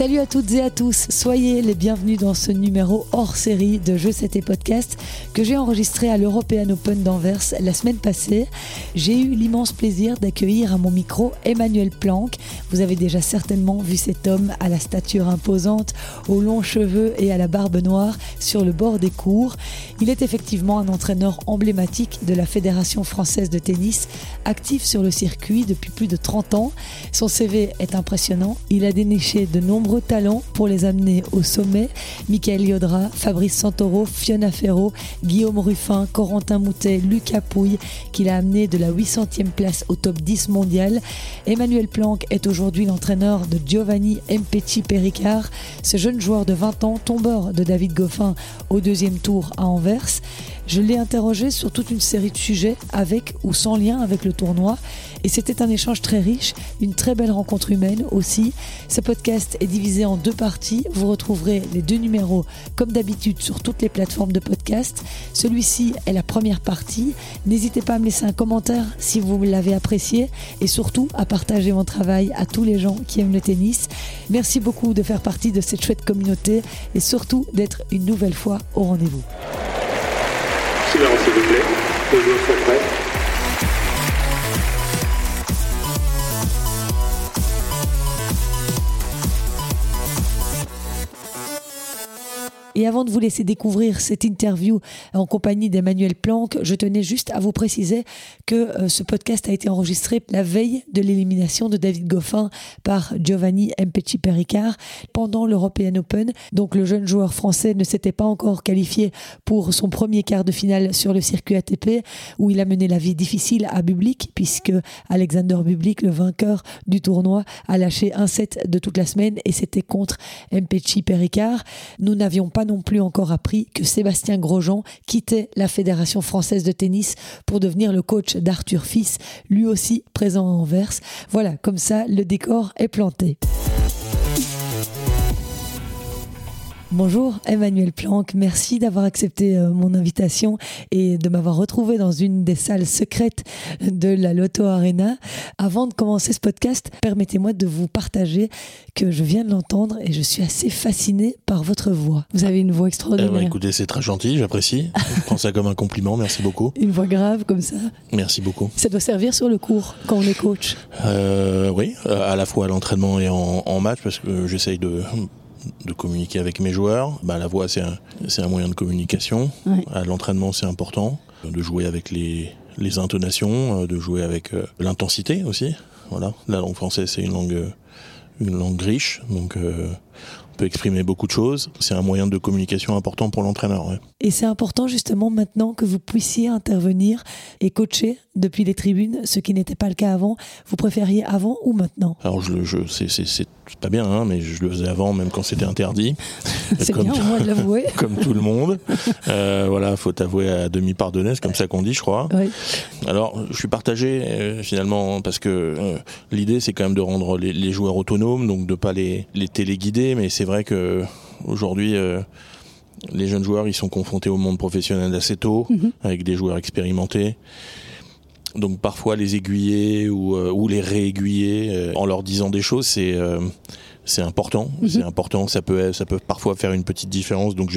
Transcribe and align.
Salut 0.00 0.18
à 0.18 0.24
toutes 0.24 0.50
et 0.52 0.62
à 0.62 0.70
tous, 0.70 1.08
soyez 1.10 1.60
les 1.60 1.74
bienvenus 1.74 2.18
dans 2.18 2.32
ce 2.32 2.52
numéro 2.52 3.06
hors 3.12 3.36
série 3.36 3.78
de 3.78 3.98
Jeux 3.98 4.12
C'était 4.12 4.40
Podcast 4.40 4.96
que 5.34 5.44
j'ai 5.44 5.58
enregistré 5.58 6.08
à 6.08 6.16
l'European 6.16 6.70
Open 6.70 7.02
d'Anvers 7.02 7.42
la 7.60 7.74
semaine 7.74 7.98
passée. 7.98 8.46
J'ai 8.94 9.20
eu 9.20 9.34
l'immense 9.34 9.72
plaisir 9.72 10.16
d'accueillir 10.16 10.72
à 10.72 10.78
mon 10.78 10.90
micro 10.90 11.32
Emmanuel 11.44 11.90
Planck. 11.90 12.36
Vous 12.70 12.80
avez 12.80 12.96
déjà 12.96 13.20
certainement 13.20 13.76
vu 13.76 13.98
cet 13.98 14.26
homme 14.26 14.54
à 14.58 14.70
la 14.70 14.80
stature 14.80 15.28
imposante, 15.28 15.92
aux 16.28 16.40
longs 16.40 16.62
cheveux 16.62 17.12
et 17.18 17.30
à 17.30 17.36
la 17.36 17.46
barbe 17.46 17.76
noire 17.84 18.16
sur 18.38 18.64
le 18.64 18.72
bord 18.72 18.98
des 18.98 19.10
cours. 19.10 19.56
Il 20.00 20.08
est 20.08 20.22
effectivement 20.22 20.78
un 20.78 20.88
entraîneur 20.88 21.40
emblématique 21.46 22.20
de 22.22 22.32
la 22.32 22.46
Fédération 22.46 23.04
française 23.04 23.50
de 23.50 23.58
tennis, 23.58 24.08
actif 24.46 24.82
sur 24.82 25.02
le 25.02 25.10
circuit 25.10 25.66
depuis 25.66 25.90
plus 25.90 26.08
de 26.08 26.16
30 26.16 26.54
ans. 26.54 26.72
Son 27.12 27.28
CV 27.28 27.74
est 27.80 27.94
impressionnant. 27.94 28.56
Il 28.70 28.86
a 28.86 28.92
déniché 28.92 29.44
de 29.44 29.60
nombreux 29.60 29.89
talents 29.98 30.44
pour 30.54 30.68
les 30.68 30.84
amener 30.84 31.24
au 31.32 31.42
sommet. 31.42 31.88
Michael 32.28 32.60
Yodra, 32.60 33.08
Fabrice 33.12 33.56
Santoro, 33.56 34.04
Fiona 34.04 34.52
Ferro, 34.52 34.92
Guillaume 35.24 35.58
Ruffin, 35.58 36.06
Corentin 36.12 36.60
Moutet, 36.60 36.98
Lucas 36.98 37.40
Pouille, 37.40 37.78
qu'il 38.12 38.28
a 38.28 38.36
amené 38.36 38.68
de 38.68 38.78
la 38.78 38.92
800e 38.92 39.50
place 39.50 39.84
au 39.88 39.96
top 39.96 40.20
10 40.20 40.50
mondial. 40.50 41.00
Emmanuel 41.46 41.88
Planck 41.88 42.26
est 42.30 42.46
aujourd'hui 42.46 42.86
l'entraîneur 42.86 43.46
de 43.48 43.58
Giovanni 43.66 44.20
Mpecci 44.30 44.82
Pericard, 44.82 45.50
ce 45.82 45.96
jeune 45.96 46.20
joueur 46.20 46.44
de 46.44 46.52
20 46.52 46.84
ans, 46.84 47.00
tombeur 47.04 47.52
de 47.52 47.64
David 47.64 47.94
Goffin 47.94 48.34
au 48.68 48.80
deuxième 48.80 49.18
tour 49.18 49.50
à 49.56 49.66
Anvers. 49.66 50.20
Je 50.70 50.80
l'ai 50.80 50.96
interrogé 50.96 51.50
sur 51.50 51.72
toute 51.72 51.90
une 51.90 51.98
série 51.98 52.30
de 52.30 52.36
sujets 52.36 52.76
avec 52.92 53.34
ou 53.42 53.52
sans 53.52 53.76
lien 53.76 53.98
avec 53.98 54.24
le 54.24 54.32
tournoi 54.32 54.78
et 55.24 55.28
c'était 55.28 55.62
un 55.62 55.68
échange 55.68 56.00
très 56.00 56.20
riche, 56.20 56.54
une 56.80 56.94
très 56.94 57.16
belle 57.16 57.32
rencontre 57.32 57.72
humaine 57.72 58.04
aussi. 58.12 58.52
Ce 58.86 59.00
podcast 59.00 59.56
est 59.58 59.66
divisé 59.66 60.04
en 60.04 60.16
deux 60.16 60.32
parties. 60.32 60.86
Vous 60.92 61.08
retrouverez 61.08 61.60
les 61.74 61.82
deux 61.82 61.96
numéros 61.96 62.44
comme 62.76 62.92
d'habitude 62.92 63.40
sur 63.42 63.64
toutes 63.64 63.82
les 63.82 63.88
plateformes 63.88 64.30
de 64.30 64.38
podcast. 64.38 65.02
Celui-ci 65.32 65.92
est 66.06 66.12
la 66.12 66.22
première 66.22 66.60
partie. 66.60 67.14
N'hésitez 67.46 67.82
pas 67.82 67.94
à 67.94 67.98
me 67.98 68.04
laisser 68.04 68.26
un 68.26 68.32
commentaire 68.32 68.84
si 68.96 69.18
vous 69.18 69.42
l'avez 69.42 69.74
apprécié 69.74 70.30
et 70.60 70.68
surtout 70.68 71.08
à 71.14 71.26
partager 71.26 71.72
mon 71.72 71.84
travail 71.84 72.30
à 72.36 72.46
tous 72.46 72.62
les 72.62 72.78
gens 72.78 72.94
qui 73.08 73.20
aiment 73.20 73.32
le 73.32 73.40
tennis. 73.40 73.88
Merci 74.30 74.60
beaucoup 74.60 74.94
de 74.94 75.02
faire 75.02 75.20
partie 75.20 75.50
de 75.50 75.60
cette 75.60 75.84
chouette 75.84 76.04
communauté 76.04 76.62
et 76.94 77.00
surtout 77.00 77.44
d'être 77.54 77.82
une 77.90 78.04
nouvelle 78.04 78.34
fois 78.34 78.58
au 78.76 78.84
rendez-vous. 78.84 79.24
S'il 81.32 81.42
vous 81.42 81.48
plaît. 81.48 81.62
Les 82.12 82.20
joueurs 82.22 82.38
sont 82.38 82.64
prêts. 82.64 82.99
Et 92.76 92.86
avant 92.86 93.04
de 93.04 93.10
vous 93.10 93.18
laisser 93.18 93.42
découvrir 93.42 94.00
cette 94.00 94.22
interview 94.22 94.80
en 95.12 95.26
compagnie 95.26 95.70
d'Emmanuel 95.70 96.14
Planck, 96.14 96.58
je 96.62 96.74
tenais 96.76 97.02
juste 97.02 97.30
à 97.32 97.40
vous 97.40 97.50
préciser 97.50 98.04
que 98.46 98.54
euh, 98.54 98.88
ce 98.88 99.02
podcast 99.02 99.48
a 99.48 99.52
été 99.52 99.68
enregistré 99.68 100.22
la 100.30 100.44
veille 100.44 100.84
de 100.92 101.02
l'élimination 101.02 101.68
de 101.68 101.76
David 101.76 102.06
Goffin 102.06 102.48
par 102.84 103.12
Giovanni 103.18 103.72
Mpecci 103.80 104.18
Pericard 104.18 104.76
pendant 105.12 105.46
l'European 105.46 105.96
Open. 105.96 106.32
Donc 106.52 106.76
le 106.76 106.84
jeune 106.84 107.08
joueur 107.08 107.34
français 107.34 107.74
ne 107.74 107.82
s'était 107.82 108.12
pas 108.12 108.24
encore 108.24 108.62
qualifié 108.62 109.10
pour 109.44 109.74
son 109.74 109.88
premier 109.88 110.22
quart 110.22 110.44
de 110.44 110.52
finale 110.52 110.94
sur 110.94 111.12
le 111.12 111.20
circuit 111.20 111.56
ATP 111.56 112.04
où 112.38 112.50
il 112.50 112.60
a 112.60 112.64
mené 112.64 112.86
la 112.86 112.98
vie 112.98 113.16
difficile 113.16 113.66
à 113.70 113.82
Bublik 113.82 114.30
puisque 114.34 114.72
Alexander 115.08 115.58
Bublik, 115.64 116.02
le 116.02 116.10
vainqueur 116.10 116.62
du 116.86 117.00
tournoi, 117.00 117.44
a 117.66 117.78
lâché 117.78 118.14
un 118.14 118.28
set 118.28 118.60
de 118.68 118.78
toute 118.78 118.96
la 118.96 119.06
semaine 119.06 119.38
et 119.44 119.50
c'était 119.50 119.82
contre 119.82 120.18
Mpecci 120.52 121.02
Pericard. 121.02 121.64
Nous 121.98 122.14
n'avions 122.14 122.48
pas 122.48 122.59
non 122.64 122.80
plus 122.80 123.00
encore 123.00 123.32
appris 123.32 123.66
que 123.74 123.84
Sébastien 123.84 124.38
Grosjean 124.38 124.82
quittait 125.06 125.50
la 125.56 125.68
Fédération 125.68 126.20
française 126.20 126.64
de 126.64 126.72
tennis 126.72 127.14
pour 127.46 127.60
devenir 127.60 127.92
le 127.92 128.02
coach 128.02 128.36
d'Arthur 128.36 128.84
Fils, 128.84 129.18
lui 129.48 129.66
aussi 129.66 130.04
présent 130.14 130.46
à 130.46 130.50
Anvers. 130.50 130.92
Voilà, 131.30 131.56
comme 131.56 131.78
ça, 131.78 132.04
le 132.06 132.24
décor 132.24 132.72
est 132.76 132.88
planté. 132.88 133.38
Bonjour 136.92 137.38
Emmanuel 137.46 137.92
Planck, 137.92 138.34
merci 138.34 138.80
d'avoir 138.80 139.04
accepté 139.04 139.56
euh, 139.56 139.70
mon 139.70 139.94
invitation 139.94 140.58
et 140.90 141.18
de 141.18 141.28
m'avoir 141.28 141.54
retrouvé 141.54 141.98
dans 141.98 142.10
une 142.10 142.42
des 142.42 142.56
salles 142.56 142.84
secrètes 142.84 143.44
de 143.80 144.08
la 144.08 144.34
Lotto 144.34 144.64
Arena. 144.64 145.16
Avant 145.56 145.86
de 145.86 145.94
commencer 145.94 146.32
ce 146.32 146.40
podcast, 146.40 146.90
permettez-moi 147.00 147.52
de 147.52 147.64
vous 147.64 147.86
partager 147.86 148.50
que 148.96 149.12
je 149.12 149.22
viens 149.22 149.44
de 149.44 149.50
l'entendre 149.52 149.98
et 150.02 150.12
je 150.12 150.20
suis 150.20 150.42
assez 150.42 150.68
fasciné 150.68 151.36
par 151.46 151.62
votre 151.62 151.92
voix. 151.92 152.26
Vous 152.34 152.44
avez 152.44 152.58
une 152.58 152.72
voix 152.72 152.88
Eh 152.88 152.88
extraordinaire. 152.88 153.30
ben, 153.32 153.42
écoutez, 153.46 153.70
c'est 153.70 153.86
très 153.86 154.02
gentil, 154.02 154.36
j'apprécie. 154.38 154.90
Je 155.14 155.20
prends 155.20 155.36
ça 155.38 155.52
comme 155.52 155.68
un 155.68 155.76
compliment, 155.76 156.16
merci 156.16 156.42
beaucoup. 156.42 156.72
Une 156.80 156.90
voix 156.90 157.06
grave 157.06 157.44
comme 157.44 157.60
ça. 157.62 157.76
Merci 158.12 158.40
beaucoup. 158.40 158.68
Ça 158.74 158.88
doit 158.88 158.98
servir 158.98 159.32
sur 159.32 159.48
le 159.48 159.58
cours 159.58 159.94
quand 160.08 160.16
on 160.16 160.22
est 160.22 160.34
coach. 160.36 160.76
Euh, 161.04 161.70
oui, 161.70 161.94
à 162.04 162.34
la 162.34 162.46
fois 162.46 162.64
à 162.64 162.68
l'entraînement 162.68 163.20
et 163.20 163.28
en, 163.28 163.62
en 163.64 163.78
match, 163.78 164.00
parce 164.02 164.18
que 164.18 164.48
j'essaye 164.48 164.78
de, 164.80 165.04
de 165.84 165.92
communiquer 165.92 166.38
avec 166.38 166.60
mes 166.60 166.72
joueurs. 166.72 167.18
Bah, 167.22 167.38
la 167.38 167.46
voix, 167.46 167.68
c'est 167.68 167.80
un, 167.82 167.98
c'est 168.28 168.42
un 168.42 168.48
moyen 168.48 168.68
de 168.68 168.74
communication. 168.74 169.50
Ouais. 169.66 169.84
À 169.92 170.04
l'entraînement, 170.04 170.52
c'est 170.52 170.66
important 170.66 171.18
de 171.44 171.62
jouer 171.62 171.86
avec 171.86 172.10
les, 172.10 172.52
les 172.78 172.98
intonations, 172.98 173.82
euh, 173.82 173.86
de 173.86 173.98
jouer 173.98 174.22
avec 174.22 174.52
euh, 174.54 174.66
l'intensité 174.78 175.44
aussi. 175.44 175.74
Voilà. 176.10 176.32
La 176.48 176.58
langue 176.58 176.74
française, 176.74 177.10
c'est 177.10 177.22
une 177.22 177.32
langue, 177.32 177.52
euh, 177.52 177.70
une 178.40 178.58
langue 178.58 178.80
riche, 178.80 179.22
donc 179.30 179.56
euh, 179.56 179.88
on 180.52 180.56
peut 180.56 180.64
exprimer 180.66 181.02
beaucoup 181.02 181.26
de 181.26 181.32
choses. 181.32 181.70
C'est 181.78 181.94
un 181.94 182.02
moyen 182.02 182.26
de 182.26 182.36
communication 182.38 182.96
important 182.96 183.30
pour 183.30 183.42
l'entraîneur. 183.42 183.86
ouais. 183.86 183.98
Et 184.22 184.30
c'est 184.30 184.44
important 184.44 184.86
justement 184.86 185.30
maintenant 185.30 185.72
que 185.72 185.86
vous 185.86 185.98
puissiez 185.98 186.48
intervenir 186.48 187.24
et 187.60 187.70
coacher 187.70 188.18
depuis 188.36 188.64
les 188.64 188.74
tribunes, 188.74 189.20
ce 189.24 189.40
qui 189.40 189.54
n'était 189.54 189.74
pas 189.74 189.88
le 189.88 189.94
cas 189.94 190.12
avant. 190.12 190.36
Vous 190.66 190.76
préfériez 190.76 191.24
avant 191.24 191.56
ou 191.64 191.72
maintenant? 191.72 192.16
Alors, 192.22 192.42
je, 192.42 192.52
le- 192.52 192.64
je, 192.64 192.78
c'est, 192.86 193.48
pas 193.80 193.88
bien, 193.88 194.04
hein, 194.04 194.26
mais 194.26 194.42
je 194.42 194.62
le 194.62 194.68
faisais 194.70 194.88
avant, 194.88 195.14
même 195.14 195.30
quand 195.30 195.42
c'était 195.42 195.64
interdit. 195.64 196.16
C'est 196.78 196.92
Comme 196.92 197.04
bien 197.04 197.14
au 197.20 197.24
moins 197.24 197.40
de 197.40 197.46
l'avouer. 197.46 197.84
comme 197.96 198.14
tout 198.16 198.32
le 198.34 198.40
monde. 198.40 198.78
Euh, 199.28 199.66
voilà, 199.68 199.96
faut 199.96 200.12
avouer 200.22 200.48
à 200.48 200.68
demi 200.68 200.94
pardonner, 200.94 201.34
c'est 201.34 201.40
comme 201.42 201.54
ça 201.54 201.66
qu'on 201.66 201.82
dit, 201.82 201.94
je 201.94 202.00
crois. 202.00 202.28
Oui. 202.32 202.50
Alors, 203.08 203.42
je 203.50 203.56
suis 203.56 203.68
partagé 203.68 204.22
euh, 204.24 204.62
finalement 204.62 205.20
parce 205.20 205.38
que 205.40 205.48
euh, 205.48 205.96
l'idée 206.30 206.60
c'est 206.60 206.72
quand 206.72 206.84
même 206.84 206.94
de 206.94 207.00
rendre 207.00 207.38
les, 207.38 207.52
les 207.52 207.72
joueurs 207.72 207.96
autonomes, 207.96 208.46
donc 208.46 208.66
de 208.66 208.74
pas 208.76 208.92
les, 208.92 209.26
les 209.34 209.48
téléguider. 209.48 210.14
Mais 210.14 210.28
c'est 210.28 210.44
vrai 210.44 210.62
que 210.62 211.02
aujourd'hui, 211.44 211.96
euh, 211.96 212.20
les 213.12 213.26
jeunes 213.28 213.44
joueurs 213.44 213.66
ils 213.68 213.74
sont 213.74 213.88
confrontés 213.88 214.28
au 214.28 214.36
monde 214.36 214.58
professionnel 214.58 215.14
assez 215.14 215.36
tôt, 215.36 215.66
Mhm. 215.70 215.92
avec 216.02 216.22
des 216.22 216.34
joueurs 216.36 216.56
expérimentés. 216.56 217.36
Donc 218.56 218.80
parfois 218.80 219.14
les 219.16 219.36
aiguiller 219.36 220.08
ou, 220.10 220.34
euh, 220.36 220.50
ou 220.50 220.66
les 220.66 220.80
réaiguiller 220.80 221.70
euh, 221.70 221.92
en 221.94 222.04
leur 222.04 222.22
disant 222.24 222.50
des 222.50 222.62
choses, 222.62 222.86
c'est 222.86 223.14
euh, 223.14 223.40
c'est 224.04 224.22
important. 224.22 224.70
Mhm. 224.82 224.88
C'est 224.88 225.02
important. 225.02 225.46
Ça 225.46 225.62
peut 225.62 225.92
ça 225.92 226.04
peut 226.04 226.18
parfois 226.18 226.56
faire 226.56 226.72
une 226.72 226.82
petite 226.84 227.08
différence. 227.10 227.54
Donc 227.54 227.70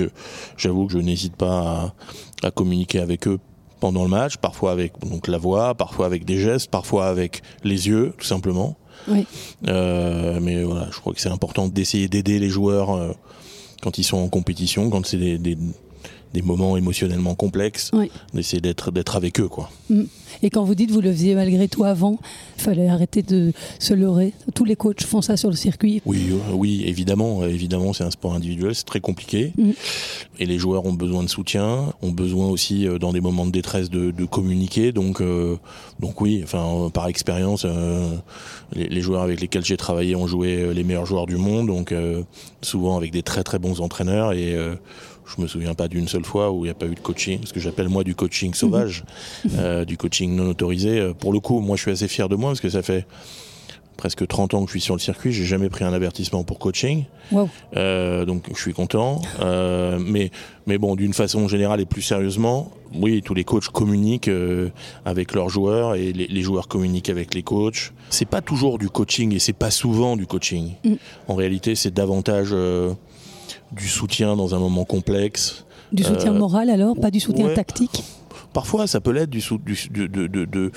j'avoue 0.58 0.88
que 0.88 0.94
je 0.94 0.98
n'hésite 0.98 1.36
pas 1.36 1.94
à, 2.42 2.48
à 2.48 2.52
communiquer 2.52 3.00
avec 3.00 3.28
eux 3.28 3.38
pendant 3.80 4.04
le 4.04 4.10
match, 4.10 4.38
parfois 4.38 4.72
avec 4.72 4.94
donc 5.08 5.28
la 5.28 5.38
voix, 5.38 5.76
parfois 5.76 6.06
avec 6.08 6.26
des 6.26 6.40
gestes, 6.40 6.72
parfois 6.72 7.06
avec 7.08 7.44
les 7.64 7.88
yeux, 7.88 8.14
tout 8.18 8.26
simplement. 8.26 8.76
Oui. 9.08 9.26
Mais 9.62 10.64
voilà, 10.64 10.88
je 10.92 11.00
crois 11.00 11.14
que 11.14 11.20
c'est 11.22 11.30
important 11.30 11.68
d'essayer 11.68 12.08
d'aider 12.08 12.40
les 12.40 12.50
joueurs 12.50 13.14
quand 13.84 13.98
ils 13.98 14.04
sont 14.04 14.18
en 14.18 14.30
compétition, 14.30 14.90
quand 14.90 15.06
c'est 15.06 15.38
des, 15.38 15.58
des 16.34 16.42
moments 16.42 16.78
émotionnellement 16.78 17.36
complexes, 17.36 17.92
Oui. 17.94 18.10
d'essayer 18.34 18.62
d'être 18.62 18.92
d'être 18.92 19.16
avec 19.16 19.40
eux, 19.40 19.48
quoi. 19.48 19.70
Et 20.42 20.50
quand 20.50 20.64
vous 20.64 20.74
dites 20.76 20.90
vous 20.92 21.02
le 21.02 21.12
faisiez 21.12 21.36
malgré 21.36 21.68
tout 21.68 21.84
avant, 21.84 22.18
il 22.58 22.62
fallait 22.64 22.88
arrêter 22.90 23.22
de 23.22 23.54
se 23.80 23.94
leurrer. 23.94 24.34
Tous 24.56 24.66
les 24.66 24.76
coachs 24.76 25.04
font 25.04 25.22
ça 25.22 25.38
sur 25.38 25.50
le 25.50 25.56
circuit. 25.56 26.02
Oui, 26.06 26.30
euh, 26.32 26.54
oui, 26.54 26.84
évidemment, 26.86 27.46
évidemment, 27.46 27.94
c'est 27.94 28.04
un 28.04 28.12
sport 28.12 28.34
individuel, 28.34 28.74
c'est 28.74 28.84
très 28.86 29.00
compliqué, 29.00 29.54
Mhm. 29.58 29.74
et 30.40 30.46
les 30.46 30.58
joueurs 30.58 30.86
ont 30.86 30.94
besoin 30.94 31.24
de 31.24 31.30
soutien, 31.30 31.94
ont 32.02 32.12
besoin 32.12 32.48
aussi 32.50 32.88
euh, 32.88 32.98
dans 32.98 33.14
des 33.14 33.22
moments 33.22 33.46
de 33.46 33.52
détresse 33.52 33.90
de, 33.90 34.12
de 34.12 34.26
communiquer. 34.26 34.92
Donc, 34.92 35.22
euh, 35.22 35.58
donc 36.00 36.20
oui, 36.22 36.42
enfin, 36.44 36.90
par 36.92 37.08
expérience, 37.08 37.64
euh, 37.66 38.10
les, 38.76 38.88
les 38.90 39.02
joueurs 39.02 39.22
avec 39.22 39.40
lesquels 39.40 39.64
j'ai 39.66 39.78
travaillé 39.78 40.16
ont 40.16 40.28
joué 40.28 40.74
les 40.74 40.84
meilleurs 40.84 41.06
joueurs 41.06 41.28
du 41.28 41.38
monde, 41.38 41.68
donc 41.68 41.92
euh, 41.92 42.24
souvent 42.62 42.98
avec 42.98 43.12
des 43.12 43.22
très 43.24 43.44
très 43.44 43.60
bons 43.60 43.82
entraîneurs, 43.82 44.34
et 44.34 44.56
je 45.26 45.42
me 45.42 45.48
souviens 45.48 45.74
pas 45.74 45.88
d'une 45.88 46.08
seule 46.08 46.26
fois 46.26 46.52
où 46.52 46.60
il 46.60 46.64
n'y 46.64 46.70
a 46.70 46.76
pas 46.76 46.86
eu 46.86 46.96
de 46.96 47.00
coaching, 47.00 47.40
ce 47.46 47.54
que 47.54 47.60
j'appelle 47.60 47.90
moi 47.90 48.04
du 48.04 48.16
coaching 48.16 48.54
sauvage, 48.54 49.04
euh, 49.54 49.86
du 49.86 49.98
coaching 49.98 50.36
non 50.36 50.50
autorisé. 50.50 51.00
Euh, 51.00 51.14
Pour 51.14 51.34
le 51.34 51.40
coup, 51.40 51.60
moi, 51.60 51.76
je 51.76 51.82
suis 51.84 51.92
assez 51.92 52.08
fier 52.08 52.30
de 52.30 52.36
moi 52.36 52.52
parce 52.52 52.62
que 52.62 52.70
ça 52.70 52.82
fait 52.82 53.06
presque 53.98 54.28
30 54.28 54.54
ans 54.54 54.62
que 54.62 54.68
je 54.68 54.72
suis 54.72 54.82
sur 54.82 54.96
le 54.96 55.00
circuit, 55.00 55.32
j'ai 55.32 55.46
jamais 55.46 55.70
pris 55.70 55.84
un 55.84 55.94
avertissement 55.94 56.44
pour 56.44 56.60
coaching. 56.60 57.06
Wow. 57.32 57.50
Euh, 57.76 58.26
donc 58.26 58.46
je 58.54 58.60
suis 58.60 58.74
content. 58.74 59.22
Euh, 59.40 60.00
mais, 60.00 60.32
mais 60.68 60.78
bon, 60.78 60.96
d'une 60.96 61.14
façon 61.14 61.48
générale 61.48 61.80
et 61.80 61.86
plus 61.86 62.02
sérieusement, 62.02 62.72
oui, 62.96 63.22
tous 63.24 63.34
les 63.34 63.44
coachs 63.44 63.70
communiquent 63.70 64.28
euh, 64.28 64.70
avec 65.06 65.34
leurs 65.34 65.50
joueurs 65.50 65.96
et 65.96 66.14
les, 66.14 66.28
les 66.28 66.42
joueurs 66.42 66.68
communiquent 66.68 67.10
avec 67.10 67.34
les 67.34 67.44
coachs. 67.44 67.94
C'est 68.10 68.28
pas 68.28 68.42
toujours 68.42 68.78
du 68.78 68.90
coaching 68.90 69.34
et 69.34 69.40
c'est 69.40 69.54
pas 69.54 69.72
souvent 69.72 70.16
du 70.18 70.28
coaching. 70.28 70.74
Mm. 70.84 70.94
En 71.28 71.36
réalité, 71.36 71.76
c'est 71.76 71.94
davantage 71.94 72.54
du 73.72 73.88
soutien 73.88 74.36
dans 74.36 74.54
un 74.56 74.60
moment 74.60 74.86
complexe. 74.86 75.66
Du 75.92 76.04
soutien 76.04 76.34
Euh, 76.34 76.40
moral 76.40 76.70
alors, 76.70 76.96
pas 77.00 77.12
du 77.12 77.20
soutien 77.20 77.46
ouais. 77.48 77.54
tactique 77.54 78.04
Parfois, 78.52 78.86
ça 78.86 79.02
peut 79.02 79.12
l'être 79.12 79.32
du, 79.32 79.42
sou- 79.42 79.58
du- 79.58 79.90
de, 79.90 80.06
de- 80.06 80.28
de- 80.28 80.46
de, 80.46 80.72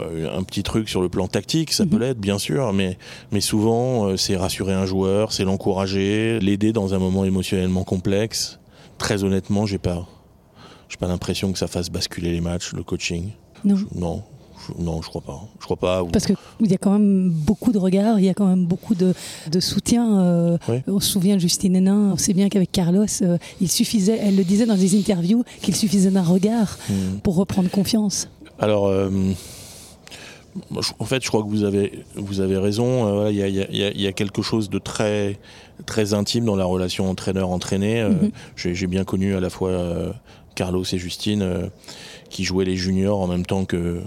euh, 0.00 0.36
un 0.38 0.44
petit 0.44 0.62
truc 0.62 0.88
sur 0.88 1.02
le 1.02 1.08
plan 1.08 1.26
tactique, 1.26 1.72
ça 1.72 1.84
peut 1.84 1.96
Mhm. 1.96 2.02
l'être 2.02 2.18
bien 2.20 2.38
sûr, 2.38 2.72
mais 2.72 2.98
mais 3.32 3.40
souvent 3.40 4.06
euh, 4.06 4.16
c'est 4.16 4.36
rassurer 4.36 4.74
un 4.74 4.86
joueur, 4.86 5.32
c'est 5.32 5.42
l'encourager, 5.44 6.38
l'aider 6.40 6.72
dans 6.72 6.94
un 6.94 6.98
moment 7.00 7.24
émotionnellement 7.24 7.82
complexe. 7.82 8.60
Très 8.98 9.24
honnêtement, 9.24 9.66
j'ai 9.66 9.78
pas 9.78 10.06
j'ai 10.88 10.96
pas 10.98 11.08
l'impression 11.08 11.52
que 11.52 11.58
ça 11.58 11.66
fasse 11.66 11.90
basculer 11.90 12.30
les 12.32 12.40
matchs, 12.40 12.72
le 12.74 12.84
coaching. 12.84 13.30
Non. 13.64 13.74
Non, 13.74 13.76
je, 13.76 13.98
non, 13.98 14.22
je 14.68 15.08
crois 15.08 15.20
pas. 15.22 15.40
Je 15.60 15.64
crois 15.64 15.76
pas. 15.76 16.02
ou- 16.02 16.08
Parce 16.08 16.26
qu'il 16.26 16.36
y 16.60 16.74
a 16.74 16.78
quand 16.78 16.92
même 16.92 17.30
beaucoup 17.30 17.72
de 17.72 17.78
regards, 17.78 18.18
il 18.18 18.24
y 18.24 18.28
a 18.28 18.34
quand 18.34 18.46
même 18.46 18.64
beaucoup 18.66 18.94
de, 18.94 19.14
de 19.50 19.60
soutien. 19.60 20.20
euh. 20.20 20.58
On 20.86 21.00
se 21.00 21.10
souvient 21.10 21.34
de 21.36 21.40
Justine 21.40 21.76
Hénin, 21.76 22.10
on 22.12 22.16
sait 22.16 22.32
bien 22.32 22.48
qu'avec 22.48 22.72
Carlos, 22.72 23.04
euh, 23.22 23.38
il 23.60 23.70
suffisait, 23.70 24.18
elle 24.20 24.36
le 24.36 24.44
disait 24.44 24.66
dans 24.66 24.76
des 24.76 24.98
interviews, 24.98 25.44
qu'il 25.62 25.74
suffisait 25.76 26.10
d'un 26.10 26.22
regard 26.22 26.78
Hmm. 26.88 27.18
pour 27.22 27.36
reprendre 27.36 27.70
confiance. 27.70 28.28
Alors, 28.58 28.86
euh, 28.86 29.10
en 30.98 31.04
fait, 31.04 31.22
je 31.22 31.28
crois 31.28 31.42
que 31.42 31.48
vous 31.48 31.64
avez, 31.64 32.02
vous 32.14 32.40
avez 32.40 32.56
raison. 32.56 33.28
Il 33.28 33.36
y, 33.36 33.42
a, 33.42 33.48
il 33.48 33.54
y 33.54 33.60
a- 33.62 33.66
il 33.70 33.76
y 33.76 33.84
a- 33.84 33.90
il 33.90 34.00
y 34.00 34.06
a 34.06 34.12
quelque 34.12 34.40
chose 34.42 34.70
de 34.70 34.78
très, 34.78 35.38
très 35.84 36.14
intime 36.14 36.44
dans 36.46 36.56
la 36.56 36.64
relation 36.64 37.10
entraîneur-entraîné. 37.10 38.02
Mhm. 38.04 38.30
J'ai 38.56 38.86
bien 38.86 39.04
connu 39.04 39.34
à 39.36 39.40
la 39.40 39.50
fois 39.50 39.72
Carlos 40.54 40.84
et 40.90 40.98
Justine 40.98 41.70
qui 42.30 42.44
jouaient 42.44 42.64
les 42.64 42.76
juniors 42.76 43.20
en 43.20 43.26
même 43.26 43.44
temps 43.44 43.64
que 43.66 44.00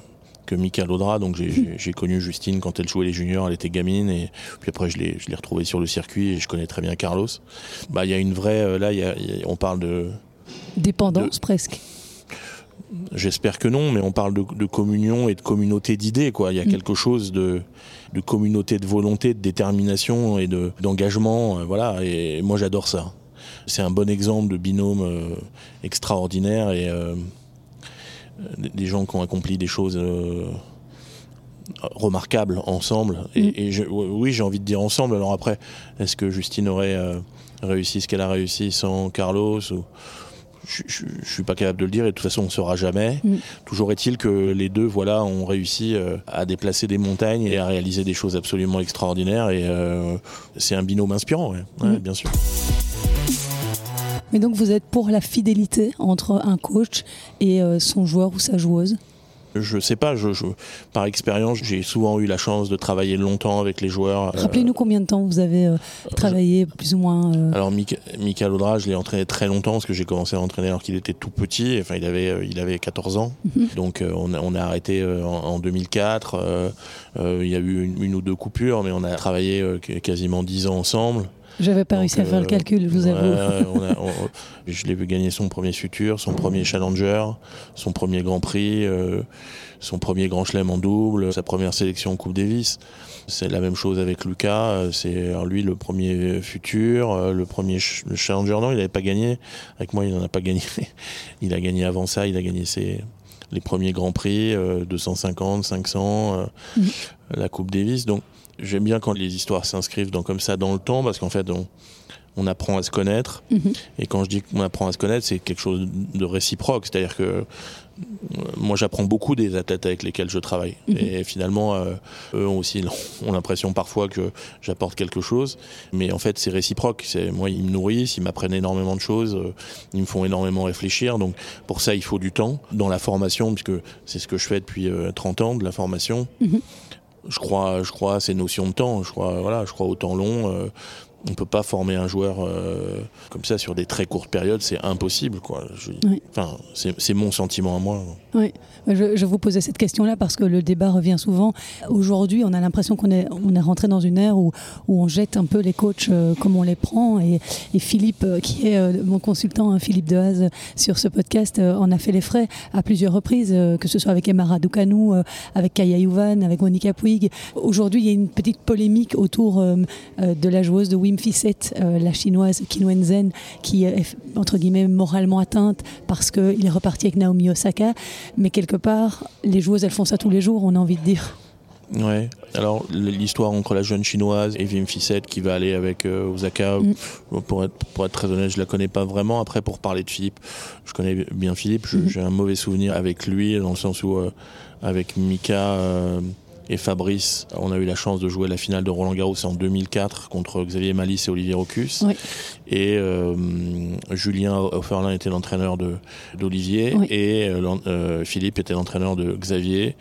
que 0.49 0.55
Mika 0.55 0.83
Laudra, 0.85 1.19
donc 1.19 1.35
j'ai- 1.35 1.93
connu 1.93 2.19
Justine 2.19 2.59
quand 2.59 2.79
elle 2.79 2.87
jouait 2.89 3.05
les 3.05 3.13
juniors, 3.13 3.47
elle 3.47 3.53
était 3.53 3.69
gamine, 3.69 4.09
et 4.09 4.29
puis 4.59 4.69
après 4.69 4.89
je 4.89 4.97
l'ai 4.97 5.35
retrouvée 5.35 5.63
sur 5.63 5.79
le 5.79 5.85
circuit 5.85 6.29
et 6.29 6.37
je 6.39 6.47
connais 6.47 6.65
très 6.67 6.81
bien 6.81 6.95
Carlos. 6.95 7.27
Bah 7.91 8.05
il 8.05 8.09
y 8.11 8.13
a 8.13 8.17
une 8.17 8.33
vraie, 8.33 8.61
euh, 8.61 8.79
là 8.79 8.91
il 8.91 8.99
y 8.99 9.03
a- 9.03 9.15
il 9.17 9.39
y 9.39 9.43
a- 9.43 9.47
on 9.47 9.55
parle 9.55 9.79
de, 9.79 10.09
Dépendance 10.77 11.37
presque. 11.39 11.79
J'espère 13.13 13.59
que 13.59 13.67
non, 13.67 13.91
mais 13.91 14.01
on 14.01 14.11
parle 14.11 14.33
de, 14.33 14.43
de 14.55 14.65
communion 14.65 15.29
et 15.29 15.35
de 15.35 15.41
communauté 15.41 15.95
d'idées. 15.95 16.31
Quoi. 16.31 16.51
Il 16.53 16.55
y 16.57 16.59
a 16.59 16.65
Mm. 16.65 16.69
quelque 16.71 16.95
chose 16.95 17.31
de, 17.31 17.61
de 18.13 18.21
communauté 18.21 18.79
de 18.79 18.87
volonté, 18.87 19.35
de 19.35 19.39
détermination 19.39 20.39
et 20.39 20.47
de, 20.47 20.71
d'engagement. 20.81 21.59
euh, 21.59 21.65
voilà, 21.65 21.97
et 22.03 22.41
moi 22.41 22.57
j'adore 22.57 22.87
ça. 22.87 23.13
C'est 23.67 23.83
un 23.83 23.91
bon 23.91 24.09
exemple 24.09 24.51
de 24.51 24.57
binôme 24.57 25.01
euh, 25.01 25.35
extraordinaire 25.83 26.71
et 26.71 26.89
euh, 26.89 27.13
des- 28.57 28.69
des 28.69 28.85
gens 28.85 29.05
qui 29.05 29.15
ont 29.15 29.21
accompli 29.21 29.57
des 29.57 29.67
choses 29.67 29.97
euh, 29.97 30.45
remarquables 31.95 32.61
ensemble. 32.65 33.19
Et, 33.35 33.43
Mm. 33.43 33.51
et 33.55 33.71
je- 33.71 33.83
oui, 33.83 34.31
j'ai 34.31 34.43
envie 34.43 34.59
de 34.59 34.65
dire 34.65 34.81
ensemble. 34.81 35.15
Alors 35.15 35.33
après, 35.33 35.59
est-ce 35.99 36.15
que 36.15 36.29
Justine 36.29 36.67
aurait 36.67 36.95
euh, 36.95 37.19
réussi 37.61 38.01
ce 38.01 38.07
qu'elle 38.07 38.21
a 38.21 38.29
réussi 38.29 38.71
sans 38.71 39.09
Carlos 39.09 39.59
ou... 39.71 39.83
je, 40.67 40.83
je 40.87 41.29
suis 41.33 41.43
pas 41.43 41.55
capable 41.55 41.79
de 41.79 41.85
le 41.85 41.91
dire 41.91 42.03
et 42.05 42.07
de 42.07 42.11
toute 42.15 42.23
façon 42.23 42.41
on 42.41 42.45
ne 42.45 42.49
saura 42.49 42.75
jamais. 42.75 43.19
Mm. 43.23 43.35
Toujours 43.65 43.91
est-il 43.91 44.17
que 44.17 44.51
les 44.51 44.69
deux 44.69 44.85
voilà 44.85 45.23
ont 45.23 45.45
réussi 45.45 45.95
euh, 45.95 46.17
à 46.27 46.45
déplacer 46.45 46.85
des 46.87 46.97
montagnes 46.97 47.43
et 47.43 47.57
à 47.57 47.65
réaliser 47.65 48.03
des 48.03 48.13
choses 48.13 48.35
absolument 48.35 48.79
extraordinaires 48.79 49.49
et 49.49 49.63
euh, 49.65 50.17
c'est 50.57 50.75
un 50.75 50.83
binôme 50.83 51.11
inspirant, 51.11 51.51
ouais. 51.51 51.63
Ouais, 51.81 51.89
Mm. 51.89 51.99
bien 51.99 52.13
sûr. 52.13 52.29
Mais 54.33 54.39
donc 54.39 54.55
vous 54.55 54.71
êtes 54.71 54.83
pour 54.83 55.09
la 55.09 55.21
fidélité 55.21 55.91
entre 55.99 56.41
un 56.45 56.57
coach 56.57 57.03
et 57.39 57.61
euh, 57.61 57.79
son 57.79 58.05
joueur 58.05 58.31
ou 58.33 58.39
sa 58.39 58.57
joueuse? 58.57 58.97
Je 59.55 59.79
sais 59.79 59.95
pas, 59.95 60.15
je, 60.15 60.31
je- 60.31 60.45
par 60.93 61.05
expérience, 61.05 61.57
j'ai 61.63 61.81
souvent 61.81 62.19
eu 62.19 62.27
la 62.27 62.37
chance 62.37 62.69
de 62.69 62.75
travailler 62.75 63.17
longtemps 63.17 63.59
avec 63.59 63.81
les 63.81 63.89
joueurs. 63.89 64.27
Euh, 64.35 64.41
Rappelez-nous 64.41 64.73
combien 64.73 65.01
de 65.01 65.07
temps 65.07 65.23
vous 65.25 65.39
avez 65.39 65.65
euh, 65.65 65.77
travaillé, 66.15 66.67
plus 66.67 66.93
ou 66.93 66.99
moins. 66.99 67.33
euh, 67.35 67.51
Alors 67.53 67.71
Mika 67.71 68.47
Laudra, 68.47 68.77
je 68.77 68.87
l'ai 68.89 68.93
entraîné 68.93 69.25
très 69.25 69.47
longtemps 69.47 69.71
parce 69.71 69.87
que 69.87 69.93
j'ai 69.93 70.05
commencé 70.05 70.35
à 70.35 70.39
l'entraîner 70.39 70.67
alors 70.67 70.83
qu'il 70.83 70.93
était 70.93 71.13
tout 71.15 71.31
petit. 71.31 71.79
Enfin, 71.81 71.95
il 71.95 72.05
avait, 72.05 72.47
il 72.47 72.59
avait 72.59 72.77
14 72.77 73.17
ans. 73.17 73.31
Mhm. 73.55 73.69
Donc 73.75 74.03
euh, 74.03 74.13
on, 74.15 74.35
a, 74.35 74.39
on 74.39 74.53
a 74.53 74.61
arrêté 74.61 75.03
en, 75.03 75.25
en 75.27 75.57
2004. 75.59 76.35
Euh, 76.35 76.69
euh, 77.17 77.39
il 77.43 77.49
y 77.49 77.55
a 77.55 77.59
eu 77.59 77.83
une, 77.85 78.03
une 78.03 78.13
ou 78.13 78.21
deux 78.21 78.35
coupures, 78.35 78.83
mais 78.83 78.91
on 78.91 79.03
a 79.03 79.15
travaillé 79.15 79.65
qu- 79.81 79.99
quasiment 79.99 80.43
10 80.43 80.67
ans 80.67 80.77
ensemble. 80.77 81.27
J'avais 81.59 81.85
pas 81.85 81.95
Donc, 81.95 82.01
réussi 82.01 82.21
à 82.21 82.25
faire 82.25 82.39
le 82.39 82.45
euh, 82.45 82.49
calcul, 82.49 82.81
je 82.83 82.87
vous 82.87 83.07
avoue. 83.07 83.25
on 83.73 83.81
a- 83.83 83.99
on- 83.99 84.29
je 84.67 84.85
l'ai 84.85 84.95
vu 84.95 85.05
gagner 85.07 85.29
son 85.31 85.49
premier 85.49 85.71
futur, 85.73 86.19
son 86.19 86.33
premier 86.33 86.63
challenger, 86.63 87.25
son 87.75 87.91
premier 87.91 88.21
Grand 88.23 88.39
Prix, 88.39 88.85
euh, 88.85 89.21
son 89.79 89.99
premier 89.99 90.27
Grand 90.27 90.45
Chelem 90.45 90.69
en 90.69 90.77
double, 90.77 91.33
sa 91.33 91.43
première 91.43 91.73
sélection 91.73 92.11
en 92.11 92.15
Coupe 92.15 92.33
Davis. 92.33 92.79
C'est 93.27 93.47
la 93.47 93.59
même 93.59 93.75
chose 93.75 93.99
avec 93.99 94.25
Lucas. 94.25 94.69
euh, 94.71 94.91
C'est 94.91 95.33
lui 95.45 95.61
le 95.63 95.75
premier 95.75 96.41
futur, 96.41 97.31
le 97.33 97.45
premier 97.45 97.73
ch- 97.79 98.03
le 98.07 98.15
challenger. 98.15 98.53
Non, 98.53 98.71
il 98.71 98.77
n'avait 98.77 98.87
pas 98.87 99.01
gagné. 99.01 99.37
Avec 99.77 99.93
moi, 99.93 100.05
il 100.05 100.13
n'en 100.13 100.23
a 100.23 100.27
pas 100.29 100.41
gagné. 100.41 100.61
Il 101.41 101.53
a 101.53 101.59
gagné 101.61 101.85
avant 101.85 102.05
ça. 102.07 102.25
Il 102.27 102.35
a 102.37 102.41
gagné 102.41 102.65
ses 102.65 103.01
les 103.51 103.61
premiers 103.61 103.93
Grands 103.93 104.11
Prix, 104.11 104.53
euh, 104.53 104.85
250, 104.85 105.63
500, 105.65 106.35
euh, 106.39 106.45
Mhm. 106.77 106.89
la 107.35 107.49
Coupe 107.49 107.71
Davis. 107.71 108.05
Donc 108.05 108.21
j'aime 108.61 108.83
bien 108.83 108.99
quand 108.99 109.13
les 109.13 109.35
histoires 109.35 109.65
s'inscrivent 109.65 110.11
dans, 110.11 110.23
comme 110.23 110.39
ça 110.39 110.57
dans 110.57 110.73
le 110.73 110.79
temps 110.79 111.03
parce 111.03 111.19
qu'en 111.19 111.29
fait 111.29 111.49
on, 111.49 111.67
on 112.37 112.47
apprend 112.47 112.77
à 112.77 112.83
se 112.83 112.91
connaître. 112.91 113.43
Mhm. 113.51 113.73
Et 113.99 114.07
quand 114.07 114.23
je 114.23 114.29
dis 114.29 114.41
qu'on 114.41 114.61
apprend 114.61 114.87
à 114.87 114.91
se 114.91 114.97
connaître, 114.97 115.25
c'est 115.25 115.39
quelque 115.39 115.61
chose 115.61 115.87
de 116.13 116.25
réciproque. 116.25 116.85
C'est-à-dire 116.85 117.15
que 117.15 117.23
euh, 117.23 117.43
moi, 118.57 118.77
j'apprends 118.77 119.03
beaucoup 119.03 119.35
des 119.35 119.55
athlètes 119.55 119.85
avec 119.85 120.03
lesquels 120.03 120.29
je 120.29 120.39
travaille. 120.39 120.75
Mhm. 120.87 120.97
Et 120.97 121.23
finalement, 121.23 121.75
euh, 121.75 121.95
eux 122.33 122.47
aussi 122.47 122.83
ont 123.25 123.31
l'impression 123.31 123.73
parfois 123.73 124.07
que 124.07 124.31
j'apporte 124.61 124.95
quelque 124.95 125.21
chose. 125.21 125.57
Mais 125.91 126.11
en 126.11 126.19
fait, 126.19 126.37
c'est 126.39 126.49
réciproque. 126.49 127.05
Moi, 127.33 127.49
ils 127.49 127.63
me 127.63 127.71
nourrissent, 127.71 128.17
ils 128.17 128.23
m'apprennent 128.23 128.53
énormément 128.53 128.95
de 128.95 129.01
choses, 129.01 129.35
euh, 129.35 129.53
ils 129.93 130.01
me 130.01 130.05
font 130.05 130.25
énormément 130.25 130.63
réfléchir. 130.63 131.17
Donc, 131.17 131.35
pour 131.67 131.81
ça, 131.81 131.95
il 131.95 132.03
faut 132.03 132.19
du 132.19 132.31
temps 132.31 132.61
dans 132.71 132.89
la 132.89 132.99
formation, 132.99 133.53
puisque 133.53 133.81
c'est 134.05 134.19
ce 134.19 134.27
que 134.27 134.37
je 134.37 134.47
fais 134.47 134.59
depuis 134.59 134.87
euh, 134.87 135.11
30 135.11 135.41
ans 135.41 135.55
de 135.55 135.63
la 135.63 135.71
formation. 135.71 136.27
Mhm. 136.39 136.61
Je 137.27 137.39
crois, 137.39 137.83
je 137.83 137.91
crois 137.91 138.15
à 138.15 138.19
ces 138.19 138.33
notions 138.33 138.67
de 138.67 138.71
temps. 138.71 139.03
Je 139.03 139.11
crois, 139.11 139.41
voilà, 139.41 139.65
je 139.65 139.71
crois 139.71 139.87
au 139.87 139.95
temps 139.95 140.15
long. 140.15 140.69
On 141.29 141.33
peut 141.33 141.45
pas 141.45 141.63
former 141.63 141.95
un 141.95 142.07
joueur 142.07 142.37
euh, 142.45 143.01
comme 143.29 143.43
ça 143.43 143.57
sur 143.57 143.75
des 143.75 143.85
très 143.85 144.05
courtes 144.05 144.29
périodes, 144.29 144.61
c'est 144.61 144.79
impossible, 144.85 145.39
quoi. 145.39 145.65
Je- 145.75 145.91
Oui. 146.07 146.21
Enfin, 146.29 146.57
c'est 146.73 147.13
mon 147.13 147.31
sentiment 147.31 147.75
à 147.75 147.79
moi. 147.79 148.01
Oui, 148.35 148.53
je, 148.87 149.15
je 149.15 149.25
vous 149.25 149.37
posais 149.39 149.59
cette 149.59 149.77
question-là 149.77 150.15
parce 150.15 150.35
que 150.35 150.43
le 150.45 150.61
débat 150.61 150.91
revient 150.91 151.15
souvent. 151.17 151.53
Aujourd'hui, 151.89 152.43
on 152.45 152.53
a 152.53 152.59
l'impression 152.61 152.95
qu'on 152.95 153.11
est, 153.11 153.27
on 153.31 153.53
est 153.55 153.59
rentré 153.59 153.87
dans 153.87 153.99
une 153.99 154.17
ère 154.17 154.37
où, 154.37 154.51
où 154.87 155.01
on 155.03 155.07
jette 155.07 155.35
un 155.35 155.45
peu 155.45 155.59
les 155.59 155.73
coachs 155.73 156.07
euh, 156.09 156.35
comme 156.35 156.55
on 156.55 156.63
les 156.63 156.75
prend. 156.75 157.19
Et, 157.19 157.39
et 157.73 157.79
Philippe, 157.79 158.23
euh, 158.23 158.39
qui 158.39 158.67
est 158.67 159.03
mon 159.03 159.19
consultant, 159.19 159.71
hein, 159.71 159.79
Philippe 159.79 160.05
Dehaze, 160.07 160.49
sur 160.75 160.99
ce 160.99 161.07
podcast, 161.07 161.59
en 161.59 161.91
a 161.91 161.97
fait 161.97 162.11
les 162.11 162.21
frais 162.21 162.47
à 162.73 162.81
plusieurs 162.83 163.11
reprises, 163.13 163.53
que 163.79 163.87
ce 163.87 163.99
soit 163.99 164.11
avec 164.11 164.27
Emma 164.27 164.45
Raducanu, 164.45 165.13
euh, 165.13 165.23
avec 165.55 165.73
Kaya 165.73 165.97
Youvan, 165.97 166.43
avec 166.43 166.61
Monica 166.61 166.93
Puig. 166.93 167.29
Aujourd'hui, 167.55 168.01
il 168.01 168.05
y 168.05 168.09
a 168.09 168.13
une 168.13 168.29
petite 168.29 168.59
polémique 168.59 169.15
autour 169.17 169.61
de 169.61 170.49
la 170.49 170.63
joueuse 170.63 170.89
de 170.89 170.95
Wim 171.09 171.17
Fissett, 171.19 171.73
euh, 171.81 171.97
la 171.99 172.13
chinoise 172.13 172.61
Qin 172.69 172.85
Wenzen, 172.85 173.31
qui 173.63 173.83
est 173.85 174.15
entre 174.35 174.57
guillemets 174.57 174.87
moralement 174.87 175.39
atteinte 175.39 175.81
parce 176.07 176.29
qu'il 176.31 176.65
est 176.65 176.69
reparti 176.69 177.07
avec 177.07 177.15
Naomi 177.15 177.49
Osaka. 177.49 177.93
Mais 178.37 178.49
quelque 178.49 178.75
part, 178.75 179.27
les 179.43 179.61
joueuses, 179.61 179.83
elles 179.83 179.91
font 179.91 180.05
ça 180.05 180.17
tous 180.17 180.29
les 180.29 180.41
jours, 180.41 180.63
on 180.63 180.75
a 180.75 180.79
envie 180.79 180.97
de 180.97 181.03
dire. 181.03 181.37
Ouais. 181.95 182.29
Alors 182.53 182.85
l'histoire 182.91 183.49
entre 183.49 183.73
la 183.73 183.81
jeune 183.81 184.03
chinoise 184.03 184.55
et 184.59 184.65
Wim 184.67 184.85
Fissette 184.85 185.25
qui 185.25 185.39
va 185.41 185.55
aller 185.55 185.73
avec 185.73 186.05
euh, 186.05 186.31
Osaka, 186.31 186.77
Mm. 186.79 187.41
pour, 187.47 187.63
être, 187.63 187.73
pour 187.95 188.05
être 188.05 188.11
très 188.11 188.27
honnête, 188.27 188.51
je 188.51 188.59
la 188.59 188.65
connais 188.67 188.87
pas 188.87 189.05
vraiment. 189.05 189.39
Après, 189.41 189.63
pour 189.63 189.79
parler 189.79 190.03
de 190.03 190.09
Philippe, 190.09 190.39
je 190.85 190.93
connais 190.93 191.25
bien 191.31 191.55
Philippe. 191.55 191.91
Mhm. 191.91 192.07
J'ai 192.07 192.21
un 192.21 192.29
mauvais 192.29 192.53
souvenir 192.55 192.95
avec 192.95 193.25
lui 193.25 193.57
dans 193.57 193.71
le 193.71 193.75
sens 193.75 194.03
où 194.03 194.17
euh, 194.17 194.31
avec 194.83 195.17
Mika. 195.17 195.53
euh, 195.73 196.21
et 196.69 196.77
Fabrice, 196.77 197.47
on 197.57 197.71
a 197.71 197.77
eu 197.77 197.85
la 197.85 197.95
chance 197.95 198.19
de 198.19 198.29
jouer 198.29 198.47
la 198.47 198.57
finale 198.57 198.83
de 198.83 198.91
Roland 198.91 199.13
Garros 199.15 199.43
en 199.45 199.53
2004 199.53 200.29
contre 200.29 200.63
Xavier 200.63 200.93
Malice 200.93 201.27
et 201.27 201.31
Olivier 201.31 201.55
Rocus. 201.55 202.03
Oui. 202.05 202.15
Et 202.67 202.95
euh, 202.97 203.35
Julien 204.11 204.55
Offerlin 204.57 205.11
était 205.11 205.29
l'entraîneur 205.29 205.77
de 205.77 205.95
d'Olivier 206.37 206.93
Oui. 206.95 207.07
et 207.09 207.49
euh, 207.49 207.75
euh, 207.87 208.23
Philippe 208.23 208.59
était 208.59 208.73
l'entraîneur 208.73 209.15
de 209.15 209.33
Xavier. 209.33 209.95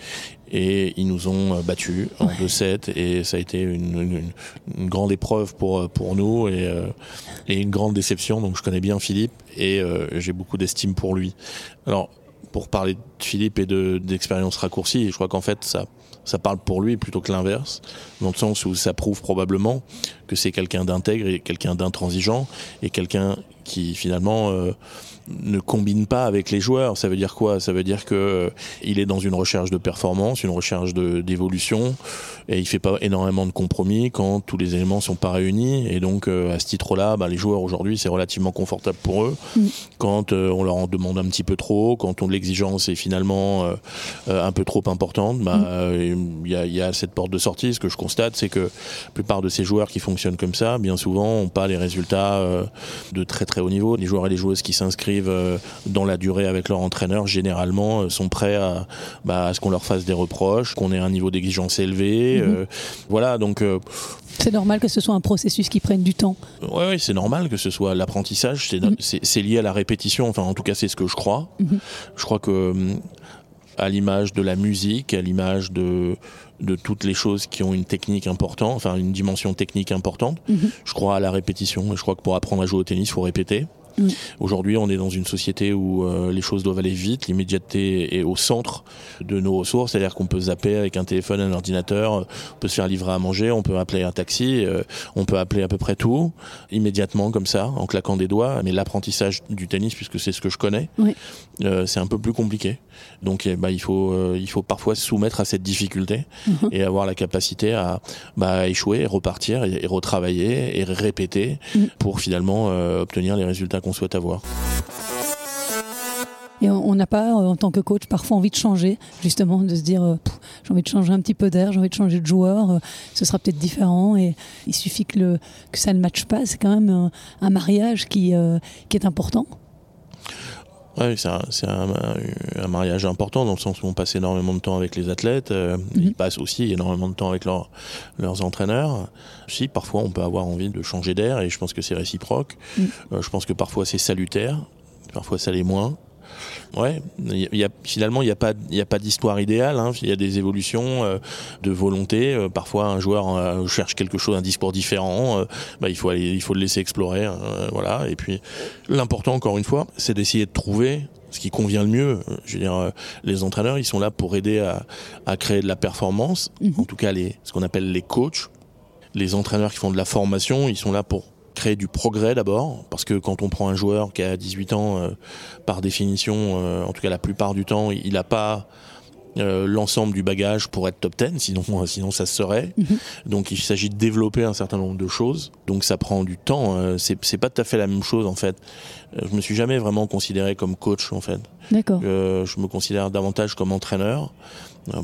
Et 0.51 0.95
ils 0.97 1.07
nous 1.07 1.29
ont 1.29 1.55
euh, 1.57 1.61
battus 1.63 2.09
en 2.21 2.27
Ouais. 2.27 2.35
2-7 2.43 2.93
et 2.99 3.23
ça 3.25 3.37
a 3.37 3.41
été 3.41 3.61
une, 3.63 4.01
une- 4.01 4.23
une 4.79 4.89
grande 4.89 5.13
épreuve 5.13 5.55
pour, 5.57 5.89
pour 5.91 6.17
nous 6.17 6.49
et, 6.49 6.67
euh, 6.67 6.87
et 7.49 7.61
une 7.61 7.71
grande 7.71 7.95
déception. 7.95 8.41
Donc 8.41 8.57
je 8.57 8.63
connais 8.63 8.81
bien 8.81 8.99
Philippe 8.99 9.33
et 9.57 9.81
euh, 9.81 10.07
j'ai 10.21 10.33
beaucoup 10.33 10.57
d'estime 10.59 10.95
pour 10.95 11.15
lui. 11.15 11.35
Alors 11.87 12.11
pour 12.53 12.69
parler 12.69 12.97
Philippe 13.19 13.59
est 13.59 13.67
d'expérience 13.67 14.57
raccourcie. 14.57 15.03
Et 15.05 15.09
je 15.09 15.15
crois 15.15 15.29
qu'en 15.29 15.43
fait, 15.43 15.65
ça, 15.65 15.85
ça 16.29 16.39
parle 16.39 16.59
pour 16.59 16.83
lui 16.83 16.97
plutôt 16.99 17.21
que 17.21 17.33
l'inverse, 17.33 17.81
dans 18.21 18.29
le 18.29 18.37
sens 18.37 18.67
où 18.67 18.75
ça 18.75 18.93
prouve 18.93 19.23
probablement 19.23 19.83
que 20.27 20.37
c'est 20.37 20.53
quelqu'un 20.53 20.85
d'intègre 20.85 21.27
et 21.27 21.41
quelqu'un 21.41 21.75
d'intransigeant 21.75 22.47
et 22.83 22.91
quelqu'un 22.91 23.37
qui 23.65 23.95
finalement 23.95 24.51
euh, 24.51 24.73
ne 25.43 25.61
combine 25.61 26.07
pas 26.07 26.25
avec 26.25 26.51
les 26.51 26.61
joueurs. 26.61 26.97
Ça 26.97 27.09
veut 27.09 27.17
dire 27.17 27.35
quoi? 27.35 27.61
Ça 27.61 27.73
veut 27.73 27.85
dire 27.85 28.05
que 28.05 28.15
euh, 28.15 28.51
il 28.83 28.99
est 28.99 29.07
dans 29.07 29.19
une 29.19 29.35
recherche 29.35 29.71
de 29.71 29.79
performance, 29.79 30.43
une 30.43 30.51
recherche 30.51 30.95
d'évolution, 30.95 31.95
et 32.49 32.59
il 32.59 32.67
fait 32.67 32.79
pas 32.79 32.97
énormément 33.01 33.47
de 33.47 33.53
compromis 33.53 34.11
quand 34.11 34.41
tous 34.41 34.57
les 34.57 34.75
éléments 34.75 35.01
sont 35.01 35.15
pas 35.15 35.33
réunis. 35.33 35.89
Et 35.89 36.01
donc 36.01 36.29
euh, 36.29 36.55
à 36.55 36.59
ce 36.59 36.67
titre-là, 36.67 37.17
bah, 37.17 37.29
les 37.29 37.37
joueurs 37.37 37.63
aujourd'hui, 37.63 37.99
c'est 37.99 38.09
relativement 38.09 38.53
confortable 38.53 38.99
pour 39.03 39.25
eux. 39.25 39.37
Mm. 39.57 39.67
Quand 39.99 40.33
on 40.33 40.63
leur 40.63 40.77
en 40.77 40.87
demande 40.87 41.19
un 41.19 41.25
petit 41.25 41.43
peu 41.43 41.57
trop, 41.57 41.97
quand 41.97 42.23
on 42.23 42.29
l'exigence 42.29 42.89
est 42.89 42.95
finalement 42.95 43.67
un 44.29 44.53
peu 44.53 44.65
trop 44.65 44.83
importante, 44.87 45.41
bah, 45.41 45.57
mm. 45.57 46.45
il 46.45 46.51
y, 46.51 46.57
a, 46.57 46.67
y, 46.67 46.81
a, 46.81 46.93
cette 46.93 47.13
porte 47.13 47.31
de 47.31 47.39
sortie. 47.39 47.75
Ce 47.75 47.81
que 47.81 47.89
je 47.89 47.97
constate, 47.97 48.37
c'est 48.37 48.49
que 48.49 48.61
la 48.61 49.11
plupart 49.15 49.43
de 49.43 49.49
ces 49.49 49.65
joueurs 49.65 49.89
qui 49.89 50.01
fonctionnent 50.01 50.37
comme 50.37 50.55
ça, 50.55 50.79
bien 50.79 50.97
souvent, 50.97 51.43
n'ont 51.43 51.49
pas 51.49 51.67
les 51.67 51.77
résultats 51.77 52.43
de 53.13 53.25
très 53.25 53.45
très 53.45 53.61
haut 53.61 53.71
niveau. 53.71 53.97
Les 53.97 54.07
joueurs 54.07 54.27
et 54.27 54.29
les 54.29 54.37
joueuses 54.37 54.63
qui 54.63 54.73
s'inscrivent 54.73 55.18
euh, 55.27 55.59
dans 55.87 56.05
la 56.05 56.17
durée 56.17 56.47
avec 56.47 56.69
leur 56.69 56.81
entraîneur, 56.81 57.27
généralement, 57.27 58.03
euh, 58.03 58.09
sont 58.09 58.29
prêts 58.29 58.57
à, 58.57 58.87
bah, 59.25 59.47
à 59.47 59.55
ce 59.55 59.61
qu'on 59.61 59.71
leur 59.71 59.85
fasse 59.85 60.05
des 60.05 60.13
reproches, 60.13 60.75
qu'on 60.75 60.93
ait 60.93 60.99
un 60.99 61.11
niveau 61.11 61.31
d'exigence 61.31 61.79
élevé. 61.79 62.41
Mhm. 62.41 62.55
Euh, 62.55 62.67
voilà, 63.09 63.39
donc. 63.39 63.63
c'est 64.39 64.53
normal 64.53 64.81
que 64.81 64.89
ce 64.89 65.01
soit 65.01 65.15
un 65.15 65.21
processus 65.21 65.69
qui 65.69 65.81
prenne 65.81 66.03
du 66.03 66.15
temps. 66.15 66.37
Oui, 66.63 66.87
ouais, 66.87 66.99
c'est 66.99 67.15
normal 67.15 67.49
que 67.49 67.57
ce 67.57 67.71
soit 67.71 67.95
l'apprentissage. 67.95 68.73
Mhm. 68.73 68.97
C'est 68.99 69.43
lié 69.43 69.59
à 69.59 69.63
la 69.63 69.73
répétition. 69.73 70.29
Enfin, 70.29 70.43
en 70.43 70.55
tout 70.55 70.63
cas, 70.63 70.75
c'est 70.75 70.89
ce 70.89 70.97
que 70.97 71.07
je 71.07 71.15
crois. 71.15 71.49
Mhm. 71.59 71.79
Je 72.17 72.25
crois 72.25 72.39
que 72.39 72.73
à 73.79 73.89
l'image 73.89 74.33
de 74.33 74.43
la 74.43 74.57
musique, 74.57 75.15
à 75.15 75.21
l'image 75.21 75.71
de, 75.71 76.17
de 76.61 76.77
toutes 76.77 77.05
les 77.05 77.15
choses 77.15 77.47
qui 77.47 77.63
ont 77.63 77.73
une 77.73 77.85
technique 77.85 78.27
importante, 78.27 78.75
enfin 78.75 78.97
une 78.97 79.13
dimension 79.13 79.55
technique 79.55 79.93
importante. 79.93 80.39
Je 80.85 80.93
crois 80.93 81.17
à 81.17 81.21
la 81.21 81.31
répétition. 81.31 81.95
Je 81.95 82.03
crois 82.03 82.17
que 82.17 82.23
pour 82.23 82.35
apprendre 82.35 82.63
à 82.63 82.67
jouer 82.67 82.81
au 82.81 82.85
tennis, 82.85 83.09
il 83.09 83.13
faut 83.13 83.23
répéter. 83.23 83.67
Aujourd'hui, 84.41 84.77
on 84.77 84.89
est 84.89 84.97
dans 84.97 85.11
une 85.11 85.27
société 85.27 85.73
où 85.73 86.05
euh, 86.05 86.33
les 86.33 86.41
choses 86.41 86.63
doivent 86.63 86.79
aller 86.79 86.91
vite, 86.91 87.27
l'immédiateté 87.27 88.19
est 88.19 88.23
au 88.23 88.37
centre 88.37 88.85
de 89.21 89.41
nos 89.41 89.57
ressources, 89.57 89.93
c'est-à-dire 89.93 90.15
qu'on 90.15 90.27
peut 90.27 90.41
zapper 90.41 90.77
avec 90.77 90.97
un 90.97 91.05
téléphone, 91.05 91.41
un 91.41 91.53
ordinateur, 91.53 92.13
on 92.13 92.59
peut 92.61 92.69
se 92.69 92.75
faire 92.77 92.89
livrer 92.89 93.13
à 93.13 93.19
manger, 93.19 93.51
on 93.51 93.63
peut 93.63 93.79
appeler 93.79 94.03
un 94.03 94.13
taxi, 94.13 94.65
euh, 94.65 94.83
on 95.17 95.25
peut 95.25 95.39
appeler 95.39 95.63
à 95.63 95.69
peu 95.69 95.79
près 95.79 95.97
tout 95.97 96.33
immédiatement 96.71 97.31
comme 97.31 97.47
ça, 97.47 97.67
en 97.67 97.87
claquant 97.87 98.17
des 98.17 98.29
doigts. 98.29 98.63
Mais 98.63 98.73
l'apprentissage 98.73 99.43
du 99.51 99.69
tennis, 99.69 99.95
puisque 99.95 100.19
c'est 100.21 100.33
ce 100.33 100.41
que 100.41 100.49
je 100.49 100.59
connais, 100.59 100.89
euh, 101.65 101.87
c'est 101.87 102.01
un 102.01 102.07
peu 102.07 102.19
plus 102.19 102.33
compliqué. 102.33 102.79
Donc, 103.23 103.47
eh 103.47 103.57
ben, 103.57 103.71
il 103.71 103.81
faut 103.81 104.35
il 104.35 104.49
faut 104.49 104.63
parfois 104.63 104.95
se 104.95 105.03
soumettre 105.03 105.41
à 105.41 105.45
cette 105.45 105.63
difficulté 105.63 106.25
mhm. 106.47 106.69
et 106.73 106.83
avoir 106.83 107.07
la 107.07 107.15
capacité 107.15 107.75
à 107.75 108.01
bah, 108.37 108.69
échouer, 108.69 109.07
repartir 109.07 109.65
et, 109.65 109.87
retravailler 109.87 110.79
et 110.79 110.85
répéter 110.85 111.59
mhm. 111.75 111.89
pour 111.99 112.21
finalement 112.21 112.69
obtenir 113.01 113.37
les 113.37 113.45
résultats 113.45 113.81
qu'on 113.81 113.93
souhaite 113.93 114.15
avoir. 114.15 114.43
Et 116.61 116.71
on 116.71 116.95
n'a 116.95 117.07
pas, 117.07 117.31
euh, 117.31 117.47
en 117.47 117.57
tant 117.57 117.71
que 117.71 117.81
coach, 117.81 118.07
parfois 118.07 118.37
envie 118.37 118.51
de 118.51 118.57
changer, 118.57 118.99
justement, 119.23 119.59
de 119.59 119.75
se 119.75 119.83
dire 119.83 120.03
euh, 120.03 120.17
j'ai 120.65 120.73
envie 120.73 120.83
de 120.83 120.89
changer 120.89 121.13
un 121.13 121.21
petit 121.21 121.35
peu 121.35 121.51
d'air, 121.51 121.73
j'ai 121.73 121.79
envie 121.79 121.89
de 121.89 121.95
changer 121.95 122.21
de 122.21 122.27
joueur, 122.27 122.71
euh, 122.71 122.79
ce 123.15 123.25
sera 123.25 123.39
peut-être 123.39 123.59
différent. 123.59 124.17
Et 124.17 124.35
il 124.67 124.75
suffit 124.75 125.05
que, 125.05 125.19
le, 125.19 125.39
que 125.71 125.79
ça 125.79 125.93
ne 125.93 126.01
matche 126.01 126.25
pas. 126.25 126.47
C'est 126.47 126.59
quand 126.59 126.75
même 126.75 127.11
un, 127.41 127.51
mariage 127.51 128.07
qui, 128.07 128.35
qui 128.89 128.97
est 128.97 129.07
important. 129.07 129.47
Oui, 131.01 131.17
c'est 131.17 131.67
un, 131.69 132.69
mariage 132.69 133.05
important 133.05 133.45
dans 133.45 133.53
le 133.53 133.59
sens 133.59 133.83
où 133.83 133.87
on 133.87 133.95
passe 133.95 134.15
énormément 134.15 134.55
de 134.55 134.59
temps 134.59 134.77
avec 134.77 134.97
les 134.97 135.09
athlètes. 135.09 135.51
Mhm. 135.51 135.81
Ils 135.97 136.15
passent 136.15 136.39
aussi 136.39 136.73
énormément 136.73 137.09
de 137.09 137.15
temps 137.15 137.31
avec 137.31 137.45
leurs 137.45 138.43
entraîneurs. 138.43 139.09
Si, 139.47 139.69
parfois, 139.69 140.03
on 140.03 140.11
peut 140.11 140.23
avoir 140.23 140.47
envie 140.47 140.71
de 140.71 140.83
changer 140.83 141.15
d'air 141.15 141.41
et 141.41 141.51
je 141.51 141.59
pense 141.59 141.73
que 141.73 141.83
c'est 141.83 141.95
réciproque. 141.95 142.57
Mhm. 142.77 142.89
je 143.21 143.31
pense 143.31 143.47
que 143.47 143.53
parfois, 143.53 143.87
c'est 143.87 143.99
salutaire. 143.99 144.65
Parfois, 145.13 145.39
ça 145.39 145.51
l'est 145.51 145.63
moins. 145.63 145.97
Ouais, 146.77 147.03
y 147.33 147.65
a, 147.65 147.69
finalement, 147.83 148.23
il 148.23 148.27
n'y 148.27 148.31
a 148.31 148.37
pas, 148.37 148.53
y 148.71 148.81
a 148.81 148.87
pas 148.87 148.99
d'histoire 148.99 149.41
idéale. 149.41 149.79
Hein. 149.79 149.93
Il 150.03 150.09
y 150.09 150.13
a 150.13 150.17
des 150.17 150.39
évolutions 150.39 151.05
euh, 151.05 151.19
de 151.63 151.71
volonté. 151.71 152.35
Euh, 152.35 152.49
parfois, 152.49 152.87
un 152.87 153.01
joueur 153.01 153.37
euh, 153.37 153.67
cherche 153.67 153.95
quelque 153.95 154.19
chose, 154.19 154.37
un 154.37 154.43
discours 154.43 154.73
différent. 154.73 155.45
bah, 155.81 155.89
il 155.89 155.97
faut 155.97 156.11
aller, 156.11 156.33
il 156.33 156.43
faut 156.43 156.55
le 156.55 156.61
laisser 156.61 156.81
explorer. 156.81 157.29
Voilà. 157.73 158.09
Et 158.09 158.17
puis, 158.17 158.41
l'important, 158.89 159.35
encore 159.35 159.59
une 159.59 159.65
fois, 159.65 159.87
c'est 159.97 160.15
d'essayer 160.15 160.47
de 160.47 160.53
trouver 160.53 161.09
ce 161.31 161.41
qui 161.41 161.51
convient 161.51 161.83
le 161.83 161.89
mieux. 161.89 162.21
Je 162.45 162.55
veux 162.55 162.61
dire, 162.61 162.93
les 163.25 163.43
entraîneurs, 163.43 163.79
ils 163.79 163.85
sont 163.85 163.99
là 163.99 164.11
pour 164.11 164.37
aider 164.37 164.61
à, 164.61 164.87
à 165.27 165.37
créer 165.37 165.61
de 165.61 165.69
la 165.69 165.77
performance. 165.77 166.51
Mhm. 166.61 166.75
En 166.79 166.85
tout 166.85 166.97
cas, 166.97 167.13
les, 167.13 167.37
ce 167.45 167.53
qu'on 167.53 167.63
appelle 167.63 167.93
les 167.93 168.03
coachs. 168.03 168.49
Les 169.15 169.35
entraîneurs 169.35 169.73
qui 169.73 169.79
font 169.79 169.91
de 169.91 169.97
la 169.97 170.05
formation, 170.05 170.69
ils 170.69 170.77
sont 170.77 170.93
là 170.93 171.03
pour 171.03 171.25
créer 171.59 171.77
du 171.77 171.89
progrès 171.89 172.37
d'abord, 172.37 172.85
parce 172.89 173.05
que 173.05 173.15
quand 173.15 173.43
on 173.43 173.49
prend 173.49 173.69
un 173.69 173.75
joueur 173.75 174.13
qui 174.13 174.23
a 174.23 174.37
18 174.37 174.73
ans, 174.75 174.99
euh, 174.99 175.11
par 175.67 175.81
définition, 175.81 176.35
euh, 176.37 176.85
en 176.85 176.93
tout 176.93 177.03
cas 177.03 177.11
la 177.11 177.19
plupart 177.19 177.53
du 177.53 177.65
temps, 177.65 177.91
il 177.91 178.13
n'a 178.13 178.23
pas 178.23 178.69
euh, 179.39 179.67
l'ensemble 179.67 180.15
du 180.15 180.23
bagage 180.23 180.69
pour 180.69 180.87
être 180.87 181.01
top 181.01 181.17
10, 181.19 181.41
sinon, 181.41 181.65
sinon 181.87 182.13
ça 182.13 182.27
se 182.27 182.35
serait. 182.35 182.73
Mhm. 182.77 182.99
Donc 183.27 183.51
il 183.51 183.59
s'agit 183.59 183.91
de 183.91 183.97
développer 183.97 184.45
un 184.45 184.55
certain 184.55 184.79
nombre 184.79 184.97
de 184.97 185.09
choses. 185.09 185.51
Donc 185.67 185.83
ça 185.83 185.97
prend 185.97 186.23
du 186.23 186.39
temps. 186.39 186.97
c'est 186.97 187.39
pas 187.39 187.51
tout 187.51 187.61
à 187.61 187.65
fait 187.65 187.77
la 187.77 187.89
même 187.89 188.05
chose 188.05 188.27
en 188.27 188.37
fait. 188.37 188.57
Je 189.21 189.35
me 189.35 189.41
suis 189.41 189.57
jamais 189.57 189.79
vraiment 189.79 190.07
considéré 190.07 190.55
comme 190.55 190.77
coach 190.77 191.13
en 191.13 191.21
fait. 191.21 191.41
D'accord. 191.73 192.01
je 192.03 192.61
me 192.61 192.69
considère 192.69 193.11
davantage 193.11 193.55
comme 193.55 193.73
entraîneur 193.73 194.33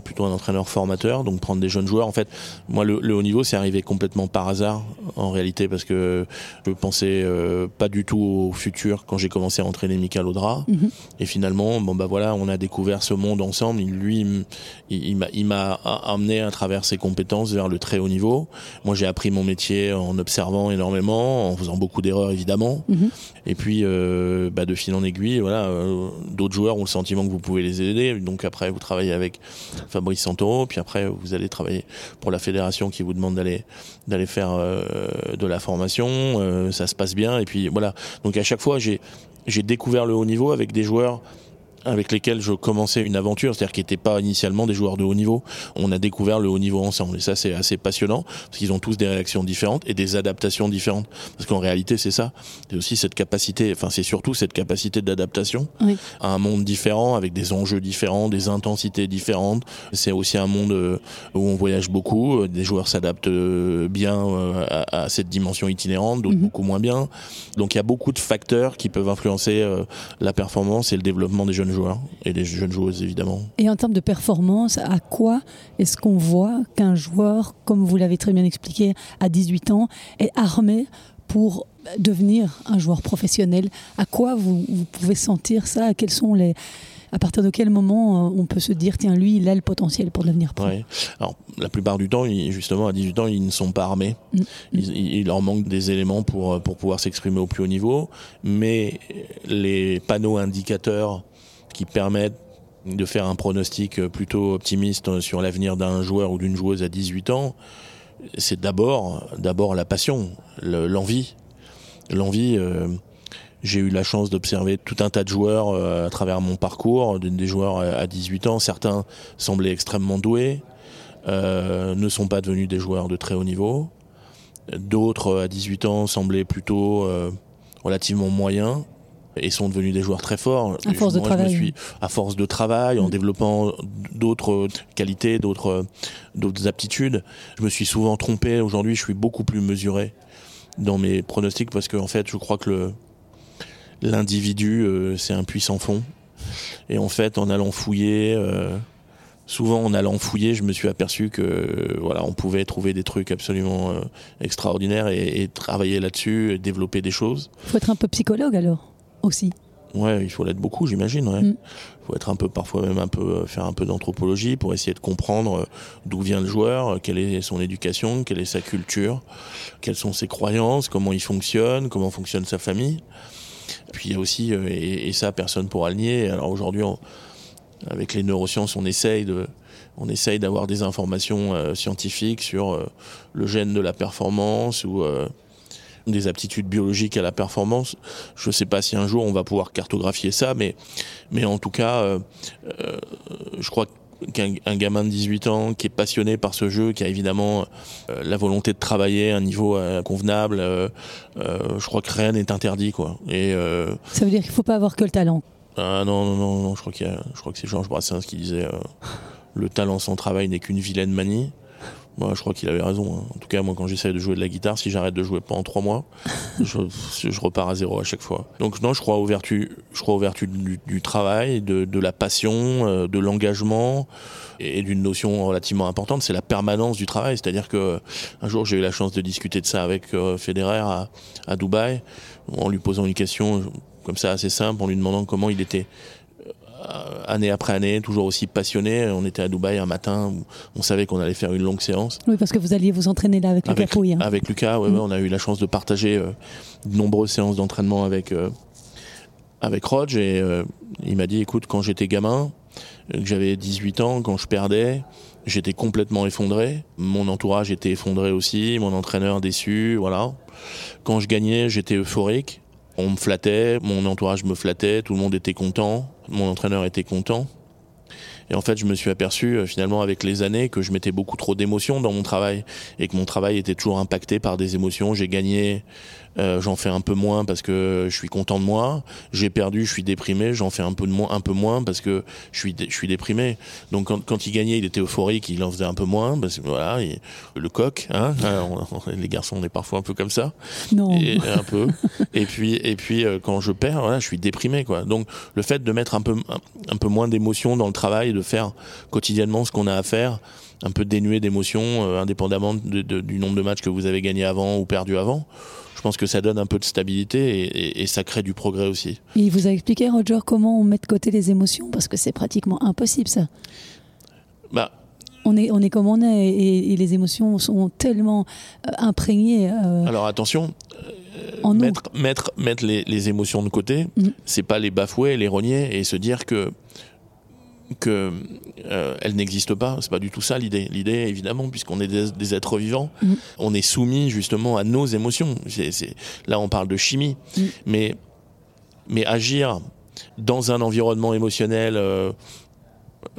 plutôt 0.05 0.25
un 0.25 0.33
entraîneur 0.33 0.69
formateur, 0.69 1.25
donc 1.25 1.41
prendre 1.41 1.61
des 1.61 1.69
jeunes 1.69 1.87
joueurs. 1.87 2.07
En 2.07 2.13
fait, 2.13 2.29
moi, 2.69 2.85
le, 2.85 3.15
haut 3.15 3.23
niveau, 3.23 3.45
c'est 3.45 3.57
arrivé 3.57 3.83
complètement 3.83 4.27
par 4.27 4.49
hasard, 4.49 4.83
en 5.17 5.31
réalité, 5.31 5.69
parce 5.69 5.85
que 5.85 6.27
je 6.67 6.73
pensais 6.73 7.23
euh, 7.25 7.69
pas 7.79 7.89
du 7.89 8.05
tout 8.05 8.19
au 8.19 8.53
futur 8.53 9.05
quand 9.07 9.19
j'ai 9.19 9.29
commencé 9.29 9.63
à 9.63 9.65
entraîner 9.65 9.97
Michael 9.97 10.27
Audra. 10.27 10.65
Mhm. 10.69 10.91
Et 11.21 11.27
finalement, 11.27 11.81
bon 11.81 11.95
bah 11.95 12.07
voilà, 12.07 12.35
on 12.35 12.49
a 12.49 12.57
découvert 12.57 13.03
ce 13.03 13.15
monde 13.15 13.41
ensemble. 13.41 13.81
Lui, 13.81 14.45
il, 14.91 15.27
il 15.33 15.47
m'a 15.47 15.73
amené 16.05 16.41
à 16.41 16.51
travers 16.51 16.85
ses 16.85 16.97
compétences 16.97 17.53
vers 17.53 17.69
le 17.69 17.79
très 17.79 17.99
haut 17.99 18.09
niveau. 18.09 18.49
Moi, 18.85 18.95
j'ai 18.95 19.07
appris 19.07 19.31
mon 19.31 19.45
métier 19.45 19.93
en 19.93 20.19
observant 20.19 20.71
énormément, 20.71 21.51
en 21.51 21.57
faisant 21.57 21.77
beaucoup 21.77 22.03
d'erreurs 22.03 22.31
évidemment. 22.31 22.85
Mhm. 22.89 23.11
Et 23.47 23.55
puis, 23.55 23.81
euh, 23.83 24.51
bah, 24.51 24.65
de 24.67 24.75
fil 24.75 24.95
en 24.95 25.05
aiguille, 25.05 25.41
voilà, 25.41 25.65
euh, 25.65 26.09
d'autres 26.31 26.55
joueurs 26.55 26.77
ont 26.77 26.85
le 26.85 26.89
sentiment 26.89 27.25
que 27.27 27.31
vous 27.31 27.39
pouvez 27.39 27.63
les 27.63 27.83
aider. 27.83 28.19
Donc 28.21 28.45
après, 28.45 28.71
vous 28.71 28.79
travaillez 28.79 29.13
avec 29.13 29.41
Fabrice 29.89 30.21
Santoro, 30.21 30.67
puis 30.67 30.81
après 30.81 31.07
vous 31.07 31.35
allez 31.35 31.49
travailler 31.49 31.85
pour 32.21 32.31
la 32.31 32.39
fédération 32.39 32.91
qui 32.91 33.03
vous 33.03 33.15
demande 33.15 33.35
d'aller 33.35 33.65
d'aller 34.09 34.27
faire 34.27 34.51
euh, 34.53 34.85
de 35.37 35.47
la 35.47 35.61
formation, 35.61 36.09
euh, 36.09 36.71
ça 36.71 36.87
se 36.87 36.95
passe 36.95 37.15
bien. 37.15 37.39
Et 37.39 37.45
puis 37.45 37.69
voilà. 37.69 37.95
Donc 38.23 38.37
à 38.37 38.43
chaque 38.43 38.61
fois 38.61 38.79
j'ai 38.79 39.01
j'ai 39.47 39.63
découvert 39.63 40.07
le 40.07 40.15
haut 40.15 40.25
niveau 40.25 40.53
avec 40.53 40.73
des 40.73 40.83
joueurs 40.83 41.21
avec 41.85 42.13
lesquels 42.13 42.41
je 42.41 42.53
commençais 42.53 43.03
une 43.03 43.17
aventure, 43.17 43.55
c'est-à-dire 43.55 43.73
qui 43.73 43.81
n'étaient 43.81 43.97
pas 43.97 44.21
initialement 44.21 44.67
des 44.67 44.75
joueurs 44.75 44.97
de 44.97 45.05
haut 45.05 45.15
niveau. 45.15 45.43
On 45.77 45.93
a 45.93 45.99
découvert 45.99 46.39
le 46.39 46.49
haut 46.49 46.59
niveau 46.59 46.83
ensemble 46.83 47.17
et 47.17 47.21
ça 47.21 47.37
c'est 47.37 47.55
assez 47.55 47.77
passionnant 47.77 48.25
parce 48.47 48.59
qu'ils 48.59 48.73
ont 48.73 48.79
tous 48.79 48.97
des 48.97 49.09
réactions 49.09 49.45
différentes 49.45 49.83
et 49.87 49.95
des 49.95 50.17
adaptations 50.17 50.69
différentes. 50.69 51.07
Parce 51.37 51.47
qu'en 51.47 51.59
réalité 51.59 51.97
c'est 51.97 52.11
ça, 52.11 52.33
c'est 52.71 52.77
aussi 52.77 52.97
cette 52.97 53.15
capacité, 53.15 53.73
enfin 53.73 53.91
c'est 53.91 54.03
surtout 54.03 54.35
cette 54.35 54.53
capacité 54.53 55.03
d'adaptation 55.03 55.69
à 56.21 56.29
un 56.29 56.39
monde 56.39 56.65
différent 56.65 57.15
avec 57.15 57.33
des 57.33 57.53
enjeux 57.53 57.81
différents, 57.81 58.29
des 58.29 58.49
intensités 58.49 59.07
différentes. 59.07 59.63
C'est 59.93 60.13
aussi 60.13 60.39
un 60.39 60.47
monde 60.47 60.73
euh, 60.73 60.99
où 61.35 61.41
on 61.41 61.55
voyage 61.55 61.91
beaucoup, 61.91 62.41
euh, 62.41 62.49
des 62.49 62.65
joueurs 62.65 62.89
s'adaptent 62.89 63.29
euh, 63.29 63.89
bien 63.89 64.15
à, 64.71 65.09
cette 65.09 65.29
dimension 65.29 65.69
itinérante, 65.69 66.23
d'autres 66.23 66.37
mhm. 66.37 66.43
beaucoup 66.43 66.63
moins 66.63 66.81
bien. 66.81 67.09
Donc 67.57 67.75
il 67.75 67.79
y 67.79 67.81
a 67.81 67.85
beaucoup 67.85 68.13
de 68.13 68.19
facteurs 68.19 68.77
qui 68.77 68.89
peuvent 68.89 69.09
influencer 69.09 69.65
la 70.21 70.33
performance 70.33 70.93
et 70.93 70.97
le 70.97 71.03
développement 71.03 71.47
des 71.47 71.53
jeunes 71.53 71.71
joueurs 71.75 72.01
et 72.25 72.33
des 72.33 72.45
jeunes 72.45 72.73
joueuses 72.73 73.03
évidemment. 73.03 73.41
Et 73.59 73.69
en 73.69 73.77
termes 73.77 73.93
de 73.93 74.01
performance, 74.01 74.79
à 74.79 74.99
quoi 74.99 75.41
est-ce 75.79 75.97
qu'on 75.97 76.17
voit 76.17 76.63
qu'un 76.77 76.95
joueur, 76.95 77.55
comme 77.65 77.85
vous 77.85 77.97
l'avez 77.97 78.17
très 78.17 78.33
bien 78.33 78.45
expliqué, 78.45 78.95
à 79.21 79.29
18 79.29 79.71
ans, 79.71 79.89
est 80.19 80.31
armé 80.37 80.87
pour 81.29 81.67
devenir 81.99 82.61
un 82.67 82.79
joueur 82.79 83.03
professionnel? 83.03 83.69
À 83.99 84.07
quoi 84.07 84.35
vous, 84.35 84.65
pouvez 84.93 85.15
sentir 85.15 85.67
ça? 85.67 85.95
Quels 85.95 86.11
sont 86.11 86.35
les 86.35 86.55
à 87.13 87.19
partir 87.21 87.45
de 87.45 87.51
quel 87.51 87.71
moment 87.71 88.27
euh, 88.27 88.31
on 88.37 88.45
peut 88.45 88.59
se 88.59 88.73
dire 88.73 88.99
tiens 88.99 89.15
lui 89.15 89.37
il 89.37 89.49
a 89.49 89.55
le 89.55 89.61
potentiel 89.61 90.11
pour 90.11 90.25
devenir 90.25 90.53
pro? 90.53 90.67
Alors 91.21 91.37
la 91.59 91.69
plupart 91.69 91.97
du 91.97 92.09
temps 92.09 92.25
justement 92.27 92.89
à 92.89 92.93
18 92.93 93.19
ans 93.21 93.27
ils 93.29 93.45
ne 93.45 93.53
sont 93.53 93.71
pas 93.71 93.85
armés. 93.85 94.17
Mm. 94.33 94.41
Il, 94.73 95.27
leur 95.27 95.41
manque 95.41 95.69
des 95.69 95.93
éléments 95.93 96.25
pour 96.25 96.61
pour 96.61 96.77
pouvoir 96.77 96.99
s'exprimer 96.99 97.39
au 97.39 97.47
plus 97.47 97.63
haut 97.63 97.69
niveau, 97.69 98.11
mais 98.43 98.99
les 99.47 100.01
panneaux 100.01 100.39
indicateurs 100.39 101.23
qui 101.75 101.85
permettent 101.85 102.41
de 102.87 103.05
faire 103.05 103.27
un 103.27 103.35
pronostic 103.35 104.07
plutôt 104.09 104.55
optimiste 104.55 105.21
sur 105.21 105.43
l'avenir 105.43 105.77
d'un 105.77 106.03
joueur 106.03 106.31
ou 106.31 106.39
d'une 106.39 106.57
joueuse 106.57 106.83
à 106.83 106.89
18 106.89 107.31
ans, 107.31 107.55
c'est 108.39 108.61
d'abord 108.61 109.29
d'abord 109.39 109.75
la 109.75 109.85
passion, 109.85 110.31
l'envie, 110.63 111.35
l'envie. 112.11 112.57
Euh, 112.59 112.89
j'ai 113.63 113.81
eu 113.81 113.89
la 113.89 114.03
chance 114.03 114.29
d'observer 114.29 114.77
tout 114.77 114.97
un 115.01 115.09
tas 115.09 115.25
de 115.25 115.29
joueurs 115.29 115.69
euh, 115.69 116.07
à 116.07 116.11
travers 116.11 116.43
mon 116.43 116.57
parcours, 116.57 117.19
des 117.19 117.47
joueurs 117.47 117.79
à 117.79 118.07
18 118.07 118.47
ans. 118.47 118.59
Certains 118.59 119.05
semblaient 119.39 119.73
extrêmement 119.73 120.19
doués, 120.19 120.63
euh, 121.29 121.95
ne 121.95 122.09
sont 122.11 122.29
pas 122.29 122.43
devenus 122.43 122.69
des 122.69 122.79
joueurs 122.79 123.09
de 123.09 123.17
très 123.17 123.35
haut 123.35 123.45
niveau. 123.45 123.89
D'autres 124.77 125.41
à 125.41 125.49
18 125.49 125.85
ans 125.87 126.07
semblaient 126.07 126.45
plutôt 126.45 127.09
relativement 127.83 128.29
moyens 128.29 128.85
et 129.37 129.51
sont 129.51 129.69
devenus 129.69 129.95
des 129.95 130.03
joueurs 130.03 130.23
très 130.23 130.37
forts. 130.37 130.79
À 130.87 130.95
force 130.95 131.15
de 131.15 131.21
travail. 131.21 131.51
Je 131.51 131.53
me 131.53 131.57
suis, 131.57 131.75
à 132.01 132.09
force 132.09 132.37
de 132.37 132.47
travail, 132.47 132.99
en 132.99 133.09
mm. 133.09 133.11
développant 133.11 133.73
d'autres 134.13 134.69
qualités, 134.95 135.39
d'autres, 135.39 135.87
aptitudes. 136.67 137.25
Je 137.59 137.65
me 137.65 137.69
suis 137.69 137.87
souvent 137.87 138.17
trompé. 138.17 138.61
Aujourd'hui, 138.61 138.95
je 138.95 139.03
suis 139.03 139.15
beaucoup 139.15 139.45
plus 139.45 139.61
mesuré 139.61 140.15
dans 140.79 140.99
mes 140.99 141.23
pronostics 141.23 141.71
parce 141.71 141.89
que, 141.89 141.97
en 141.97 142.07
fait, 142.07 142.29
je 142.29 142.37
crois 142.37 142.59
que 142.59 142.93
l'individu, 144.03 144.83
euh, 144.83 145.17
c'est 145.17 145.35
un 145.35 145.45
puissant 145.45 145.79
fond. 145.79 146.03
Et 146.89 146.99
en 146.99 147.09
fait, 147.09 147.39
en 147.39 147.49
allant 147.49 147.73
fouiller, 147.73 148.35
euh, 148.35 148.77
souvent 149.47 149.83
en 149.83 149.95
allant 149.95 150.19
fouiller, 150.19 150.55
je 150.55 150.63
me 150.63 150.73
suis 150.73 150.89
aperçu 150.89 151.31
que 151.31 151.99
voilà, 152.01 152.25
on 152.25 152.33
pouvait 152.33 152.65
trouver 152.65 152.93
des 152.93 153.05
trucs 153.05 153.31
absolument 153.31 153.91
euh, 153.91 154.01
extraordinaires 154.41 155.09
et, 155.09 155.49
travailler 155.53 156.01
là-dessus, 156.01 156.59
développer 156.59 157.03
des 157.03 157.11
choses. 157.11 157.51
Il 157.65 157.71
faut 157.71 157.77
être 157.77 157.91
un 157.91 157.97
peu 157.97 158.09
psychologue 158.09 158.57
alors 158.57 158.94
aussi. 159.25 159.51
Ouais, 159.95 160.25
il 160.25 160.31
faut 160.31 160.43
l'être 160.43 160.59
beaucoup, 160.59 160.87
j'imagine. 160.87 161.31
Il 161.41 161.49
mm. 161.51 161.57
faut 162.07 162.17
être 162.17 162.29
un 162.29 162.37
peu, 162.37 162.49
parfois 162.49 162.83
même 162.83 162.99
un 162.99 163.07
peu, 163.07 163.47
faire 163.47 163.65
un 163.65 163.73
peu 163.73 163.87
d'anthropologie 163.87 164.57
pour 164.57 164.75
essayer 164.75 164.93
de 164.93 164.99
comprendre 164.99 165.69
d'où 166.05 166.21
vient 166.21 166.41
le 166.41 166.47
joueur, 166.47 167.01
quelle 167.01 167.19
est 167.19 167.41
son 167.43 167.61
éducation, 167.61 168.25
quelle 168.25 168.41
est 168.41 168.45
sa 168.45 168.61
culture, 168.61 169.23
quelles 169.81 169.95
sont 169.95 170.13
ses 170.13 170.27
croyances, 170.27 170.89
comment 170.89 171.13
il 171.13 171.23
fonctionne, 171.23 171.89
comment 171.89 172.11
fonctionne 172.11 172.45
sa 172.45 172.59
famille. 172.59 173.03
Puis 173.93 174.11
il 174.11 174.13
y 174.13 174.15
a 174.17 174.19
aussi, 174.19 174.53
euh, 174.53 174.67
et, 174.69 175.13
ça 175.13 175.33
personne 175.33 175.69
pourra 175.69 175.91
le 175.91 175.97
nier, 175.97 176.29
alors 176.29 176.51
aujourd'hui 176.51 176.83
avec 177.87 178.15
les 178.15 178.23
neurosciences 178.23 178.77
on 178.77 178.85
essaye 178.85 179.25
de, 179.25 179.47
on 179.97 180.09
essaye 180.09 180.39
d'avoir 180.39 180.67
des 180.67 180.83
informations 180.83 181.55
euh, 181.55 181.75
scientifiques 181.75 182.43
sur 182.43 182.73
euh, 182.73 182.87
le 183.33 183.47
gène 183.47 183.75
de 183.75 183.81
la 183.81 183.93
performance 183.93 184.85
ou 184.85 185.05
des 186.07 186.29
aptitudes 186.29 186.67
biologiques 186.67 187.17
à 187.17 187.23
la 187.23 187.33
performance. 187.33 187.97
Je 188.37 188.49
ne 188.49 188.53
sais 188.53 188.67
pas 188.67 188.83
si 188.83 188.97
un 188.97 189.07
jour 189.07 189.25
on 189.25 189.33
va 189.33 189.45
pouvoir 189.45 189.73
cartographier 189.73 190.31
ça, 190.31 190.55
mais, 190.55 190.77
mais 191.31 191.45
en 191.45 191.59
tout 191.59 191.71
cas, 191.71 192.19
je 193.59 193.71
crois 193.71 193.87
que 193.87 193.93
qu'un 194.33 194.77
gamin 194.77 195.05
de 195.05 195.09
18 195.09 195.47
ans 195.49 195.75
qui 195.75 195.87
est 195.87 195.91
passionné 195.91 196.37
par 196.37 196.55
ce 196.55 196.69
jeu, 196.69 196.93
qui 196.93 197.05
a 197.05 197.09
évidemment 197.09 197.67
euh, 198.11 198.23
la 198.23 198.37
volonté 198.37 198.73
de 198.73 198.79
travailler 198.79 199.33
à 199.33 199.37
un 199.37 199.41
niveau 199.41 199.77
euh, 199.77 200.03
convenable, 200.03 200.61
euh, 200.61 200.89
je 201.37 201.87
crois 201.87 202.03
que 202.03 202.13
rien 202.13 202.33
n'est 202.33 202.51
interdit 202.51 202.93
quoi. 202.93 203.19
Et 203.29 203.55
ça 204.13 204.25
veut 204.25 204.31
dire 204.31 204.43
qu'il 204.43 204.51
faut 204.51 204.63
pas 204.63 204.77
avoir 204.77 204.97
que 204.97 205.05
le 205.05 205.11
talent. 205.11 205.43
Ah 205.77 206.05
non 206.07 206.25
non 206.25 206.37
non, 206.37 206.63
non 206.63 206.75
je 206.75 206.81
crois 206.81 206.93
qu'il 206.93 207.19
je 207.35 207.41
crois 207.41 207.53
que 207.53 207.59
c'est 207.59 207.67
Georges 207.67 207.89
Brassens 207.89 208.21
qui 208.21 208.37
disait 208.37 208.67
le 209.55 209.69
talent 209.69 209.99
sans 209.99 210.17
travail 210.17 210.49
n'est 210.49 210.61
qu'une 210.61 210.79
vilaine 210.79 211.11
manie. 211.11 211.51
Moi, 212.17 212.33
je 212.35 212.41
crois 212.41 212.55
qu'il 212.55 212.69
avait 212.69 212.83
raison. 212.83 213.19
Hein. 213.19 213.25
En 213.35 213.39
tout 213.39 213.49
cas, 213.49 213.63
moi, 213.63 213.75
quand 213.77 213.87
j'essaie 213.87 214.13
de 214.13 214.19
jouer 214.19 214.37
de 214.37 214.41
la 214.41 214.49
guitare, 214.49 214.79
si 214.79 214.91
j'arrête 214.91 215.15
de 215.15 215.23
jouer 215.23 215.41
pendant 215.41 215.63
trois 215.63 215.83
mois, 215.83 216.05
je, 216.61 216.79
je, 217.29 217.41
repars 217.41 217.69
à 217.69 217.75
zéro 217.75 217.99
à 217.99 218.05
chaque 218.05 218.23
fois. 218.23 218.49
Donc, 218.61 218.81
non, 218.83 218.95
je 218.95 219.01
crois 219.01 219.17
aux 219.17 219.27
vertus, 219.27 219.69
je 219.93 220.01
crois 220.01 220.15
aux 220.15 220.19
vertus 220.19 220.49
du, 220.49 220.79
du 220.87 221.03
travail, 221.03 221.61
de, 221.61 221.85
de, 221.85 221.99
la 221.99 222.13
passion, 222.13 222.53
euh, 222.53 223.09
de 223.09 223.19
l'engagement 223.19 224.07
et 224.61 224.83
d'une 224.83 225.03
notion 225.03 225.45
relativement 225.47 225.89
importante, 225.89 226.23
c'est 226.23 226.33
la 226.33 226.43
permanence 226.43 226.97
du 226.97 227.07
travail. 227.07 227.37
C'est-à-dire 227.37 227.69
que 227.69 228.01
un 228.41 228.49
jour, 228.49 228.65
j'ai 228.65 228.79
eu 228.79 228.81
la 228.81 228.93
chance 228.93 229.13
de 229.13 229.21
discuter 229.21 229.61
de 229.61 229.67
ça 229.67 229.83
avec 229.83 230.15
euh, 230.15 230.39
Federer 230.39 230.79
à, 230.79 231.11
à 231.49 231.57
Dubaï, 231.57 232.03
en 232.57 232.69
lui 232.69 232.79
posant 232.79 233.07
une 233.07 233.15
question 233.15 233.65
comme 234.05 234.17
ça 234.17 234.31
assez 234.31 234.51
simple, 234.51 234.83
en 234.83 234.87
lui 234.87 234.97
demandant 234.97 235.25
comment 235.25 235.51
il 235.51 235.61
était 235.61 235.87
année 237.27 237.51
après 237.51 237.73
année, 237.73 238.01
toujours 238.01 238.25
aussi 238.25 238.47
passionné. 238.47 239.07
On 239.09 239.25
était 239.25 239.43
à 239.43 239.49
Dubaï 239.49 239.79
un 239.79 239.87
matin, 239.87 240.33
où 240.35 240.45
on 240.77 240.83
savait 240.83 241.07
qu'on 241.07 241.21
allait 241.21 241.35
faire 241.35 241.53
une 241.53 241.63
longue 241.63 241.81
séance. 241.81 242.19
Oui, 242.27 242.37
parce 242.37 242.53
que 242.53 242.59
vous 242.59 242.73
alliez 242.73 242.93
vous 242.93 243.09
entraîner 243.09 243.41
là 243.41 243.51
avec, 243.51 243.69
Lucas 243.69 243.87
Pouille. 243.87 244.15
Hein. 244.15 244.19
Avec 244.21 244.49
Lucas, 244.49 244.79
ouais, 244.79 244.91
mm. 244.91 244.99
on 244.99 245.11
a 245.11 245.19
eu 245.19 245.29
la 245.29 245.39
chance 245.39 245.59
de 245.59 245.67
partager 245.67 246.17
euh, 246.17 246.31
de 246.87 246.97
nombreuses 246.97 247.31
séances 247.31 247.57
d'entraînement 247.57 248.05
avec, 248.05 248.33
euh, 248.33 248.51
avec 249.61 249.85
Rodge. 249.85 250.17
Et 250.17 250.43
il 251.05 251.17
m'a 251.17 251.27
dit, 251.27 251.41
écoute, 251.41 251.67
quand 251.67 251.83
j'étais 251.83 252.09
gamin, 252.09 252.53
que 253.13 253.25
j'avais 253.25 253.57
18 253.57 254.01
ans, 254.01 254.23
quand 254.23 254.37
je 254.37 254.47
perdais, 254.47 255.03
j'étais 255.47 255.73
complètement 255.73 256.27
effondré. 256.27 256.85
Mon 256.97 257.29
entourage 257.29 257.71
était 257.71 257.91
effondré 257.91 258.31
aussi, 258.31 258.79
mon 258.79 258.93
entraîneur 258.93 259.41
déçu, 259.41 259.97
voilà. 259.97 260.33
Quand 261.03 261.21
je 261.21 261.27
gagnais, 261.27 261.69
j'étais 261.69 261.97
euphorique. 261.97 262.61
On 262.97 263.11
me 263.11 263.17
flattait, 263.17 263.79
mon 263.83 264.07
entourage 264.07 264.45
me 264.45 264.55
flattait, 264.55 265.03
tout 265.03 265.15
le 265.15 265.19
monde 265.19 265.35
était 265.35 265.55
content, 265.55 266.14
mon 266.29 266.51
entraîneur 266.51 266.85
était 266.85 267.05
content. 267.05 267.47
Et 268.51 268.55
en 268.55 268.61
fait, 268.61 268.77
je 268.77 268.85
me 268.85 268.95
suis 268.95 269.11
aperçu 269.11 269.57
euh, 269.57 269.67
finalement 269.67 270.03
avec 270.03 270.23
les 270.23 270.43
années 270.43 270.69
que 270.69 270.83
je 270.83 270.93
mettais 270.93 271.13
beaucoup 271.13 271.37
trop 271.37 271.55
d'émotions 271.55 272.01
dans 272.01 272.13
mon 272.13 272.23
travail 272.23 272.65
et 272.99 273.09
que 273.09 273.17
mon 273.17 273.25
travail 273.25 273.57
était 273.57 273.75
toujours 273.75 273.99
impacté 273.99 274.39
par 274.39 274.57
des 274.57 274.75
émotions. 274.75 275.15
J'ai 275.15 275.29
gagné 275.29 275.83
euh, 276.39 276.61
j'en 276.61 276.77
fais 276.77 276.89
un 276.89 277.01
peu 277.01 277.15
moins 277.15 277.45
parce 277.45 277.63
que 277.63 278.07
je 278.11 278.17
suis 278.17 278.29
content 278.29 278.59
de 278.59 278.65
moi. 278.65 279.03
J'ai 279.33 279.51
perdu, 279.51 279.87
je 279.87 279.93
suis 279.93 280.03
déprimé, 280.03 280.55
j'en 280.55 280.71
fais 280.71 280.83
un 280.83 280.93
peu 280.93 281.07
de 281.07 281.13
moins, 281.13 281.31
un 281.31 281.41
peu 281.41 281.53
moins 281.53 281.83
parce 281.83 282.01
que 282.01 282.25
je 282.53 282.59
suis, 282.59 282.75
je 282.79 282.95
suis 282.95 283.09
déprimé. 283.09 283.57
Donc 283.93 284.09
quand, 284.09 284.25
quand 284.25 284.47
il 284.47 284.53
gagnait, 284.53 284.79
il 284.79 284.85
était 284.85 285.01
euphorique, 285.01 285.49
il 285.49 285.63
en 285.63 285.71
faisait 285.71 285.85
un 285.85 285.95
peu 285.95 286.05
moins. 286.05 286.39
Parce 286.39 286.59
que, 286.59 286.67
voilà, 286.67 286.99
le 287.55 287.69
coq, 287.69 288.09
hein, 288.11 288.35
les 289.17 289.29
garçons, 289.29 289.57
on 289.61 289.63
est 289.63 289.69
parfois 289.69 290.01
un 290.01 290.03
peu 290.03 290.15
comme 290.15 290.31
ça. 290.31 290.53
Non. 290.93 291.17
Et, 291.17 291.39
un 291.55 291.63
peu. 291.63 291.87
et 292.35 292.47
puis, 292.47 292.75
et 292.75 292.97
puis 292.97 293.25
euh, 293.25 293.39
quand 293.41 293.61
je 293.61 293.73
perds, 293.73 294.01
voilà, 294.01 294.19
je 294.19 294.27
suis 294.27 294.39
déprimé, 294.39 294.85
quoi. 294.85 295.05
Donc 295.05 295.29
le 295.55 295.63
fait 295.63 295.83
de 295.83 295.93
mettre 295.93 296.15
un 296.15 296.23
peu, 296.23 296.35
un, 296.89 296.97
peu 296.97 297.09
moins 297.09 297.29
d'émotion 297.29 297.77
dans 297.77 297.87
le 297.87 297.93
travail, 297.93 298.33
de 298.33 298.43
faire 298.43 298.73
quotidiennement 299.11 299.65
ce 299.65 299.73
qu'on 299.73 299.87
a 299.87 299.95
à 299.95 300.03
faire, 300.03 300.41
un 300.83 300.91
peu 300.91 301.05
dénué 301.05 301.39
d'émotion, 301.39 301.81
euh, 301.83 302.21
indépendamment 302.21 302.75
du 302.75 303.39
nombre 303.39 303.55
de 303.55 303.63
matchs 303.63 303.83
que 303.83 303.91
vous 303.91 304.07
avez 304.07 304.21
gagné 304.21 304.45
avant 304.45 304.79
ou 304.79 304.85
perdu 304.85 305.17
avant 305.17 305.47
je 305.95 306.01
pense 306.01 306.17
que 306.17 306.27
ça 306.27 306.41
donne 306.41 306.59
un 306.59 306.67
peu 306.67 306.79
de 306.79 306.85
stabilité 306.85 308.01
et, 308.01 308.07
ça 308.07 308.25
crée 308.25 308.43
du 308.43 308.55
progrès 308.55 308.87
aussi. 308.87 309.21
il 309.37 309.51
vous 309.51 309.67
a 309.67 309.71
expliqué, 309.71 310.09
Roger, 310.11 310.39
comment 310.45 310.79
on 310.79 310.85
met 310.85 310.99
de 310.99 311.07
côté 311.07 311.31
les 311.31 311.51
émotions 311.51 311.91
Parce 311.91 312.09
que 312.09 312.17
c'est 312.17 312.33
pratiquement 312.33 312.83
impossible, 312.83 313.29
ça. 313.29 313.49
Bah, 314.73 314.91
on 315.45 315.57
est, 315.57 315.71
on 315.71 315.81
est 315.81 315.91
comme 315.91 316.07
on 316.07 316.21
est 316.21 316.49
et, 316.49 316.97
les 316.97 317.15
émotions 317.15 317.59
sont 317.59 317.89
tellement 317.89 318.47
euh, 318.87 318.91
imprégnées. 318.99 319.71
Euh, 319.71 320.07
Alors 320.07 320.27
attention, 320.27 320.75
euh, 321.65 321.73
mettre, 321.75 322.03
mettre, 322.15 322.51
mettre 322.57 322.85
les, 322.85 323.05
les, 323.05 323.29
émotions 323.29 323.63
de 323.63 323.69
côté, 323.69 324.07
mm. 324.17 324.29
c'est 324.45 324.63
pas 324.63 324.79
les 324.79 324.91
bafouer, 324.91 325.37
les 325.37 325.49
renier 325.49 325.97
et 325.97 326.05
se 326.05 326.17
dire 326.17 326.45
que 326.45 326.71
que 327.95 328.33
euh, 328.87 329.17
elle 329.21 329.35
n'existe 329.35 329.75
pas. 329.75 329.99
C'est 330.01 330.11
pas 330.11 330.19
du 330.19 330.31
tout 330.31 330.41
ça 330.41 330.59
l'idée. 330.59 330.89
L'idée, 330.91 331.27
évidemment, 331.29 331.69
puisqu'on 331.69 332.01
est 332.01 332.09
des, 332.09 332.55
êtres 332.55 332.79
vivants, 332.79 333.11
mm. 333.23 333.35
on 333.59 333.75
est 333.75 333.83
soumis 333.83 334.31
justement 334.31 334.77
à 334.77 334.85
nos 334.85 335.07
émotions. 335.07 335.55
là, 336.47 336.61
on 336.61 336.69
parle 336.69 336.89
de 336.89 336.97
chimie, 336.97 337.37
mm. 337.57 337.63
mais 337.87 338.15
mais 339.07 339.27
agir 339.27 339.81
dans 340.39 340.73
un 340.73 340.81
environnement 340.81 341.35
émotionnel. 341.35 341.97
Euh, 341.97 342.33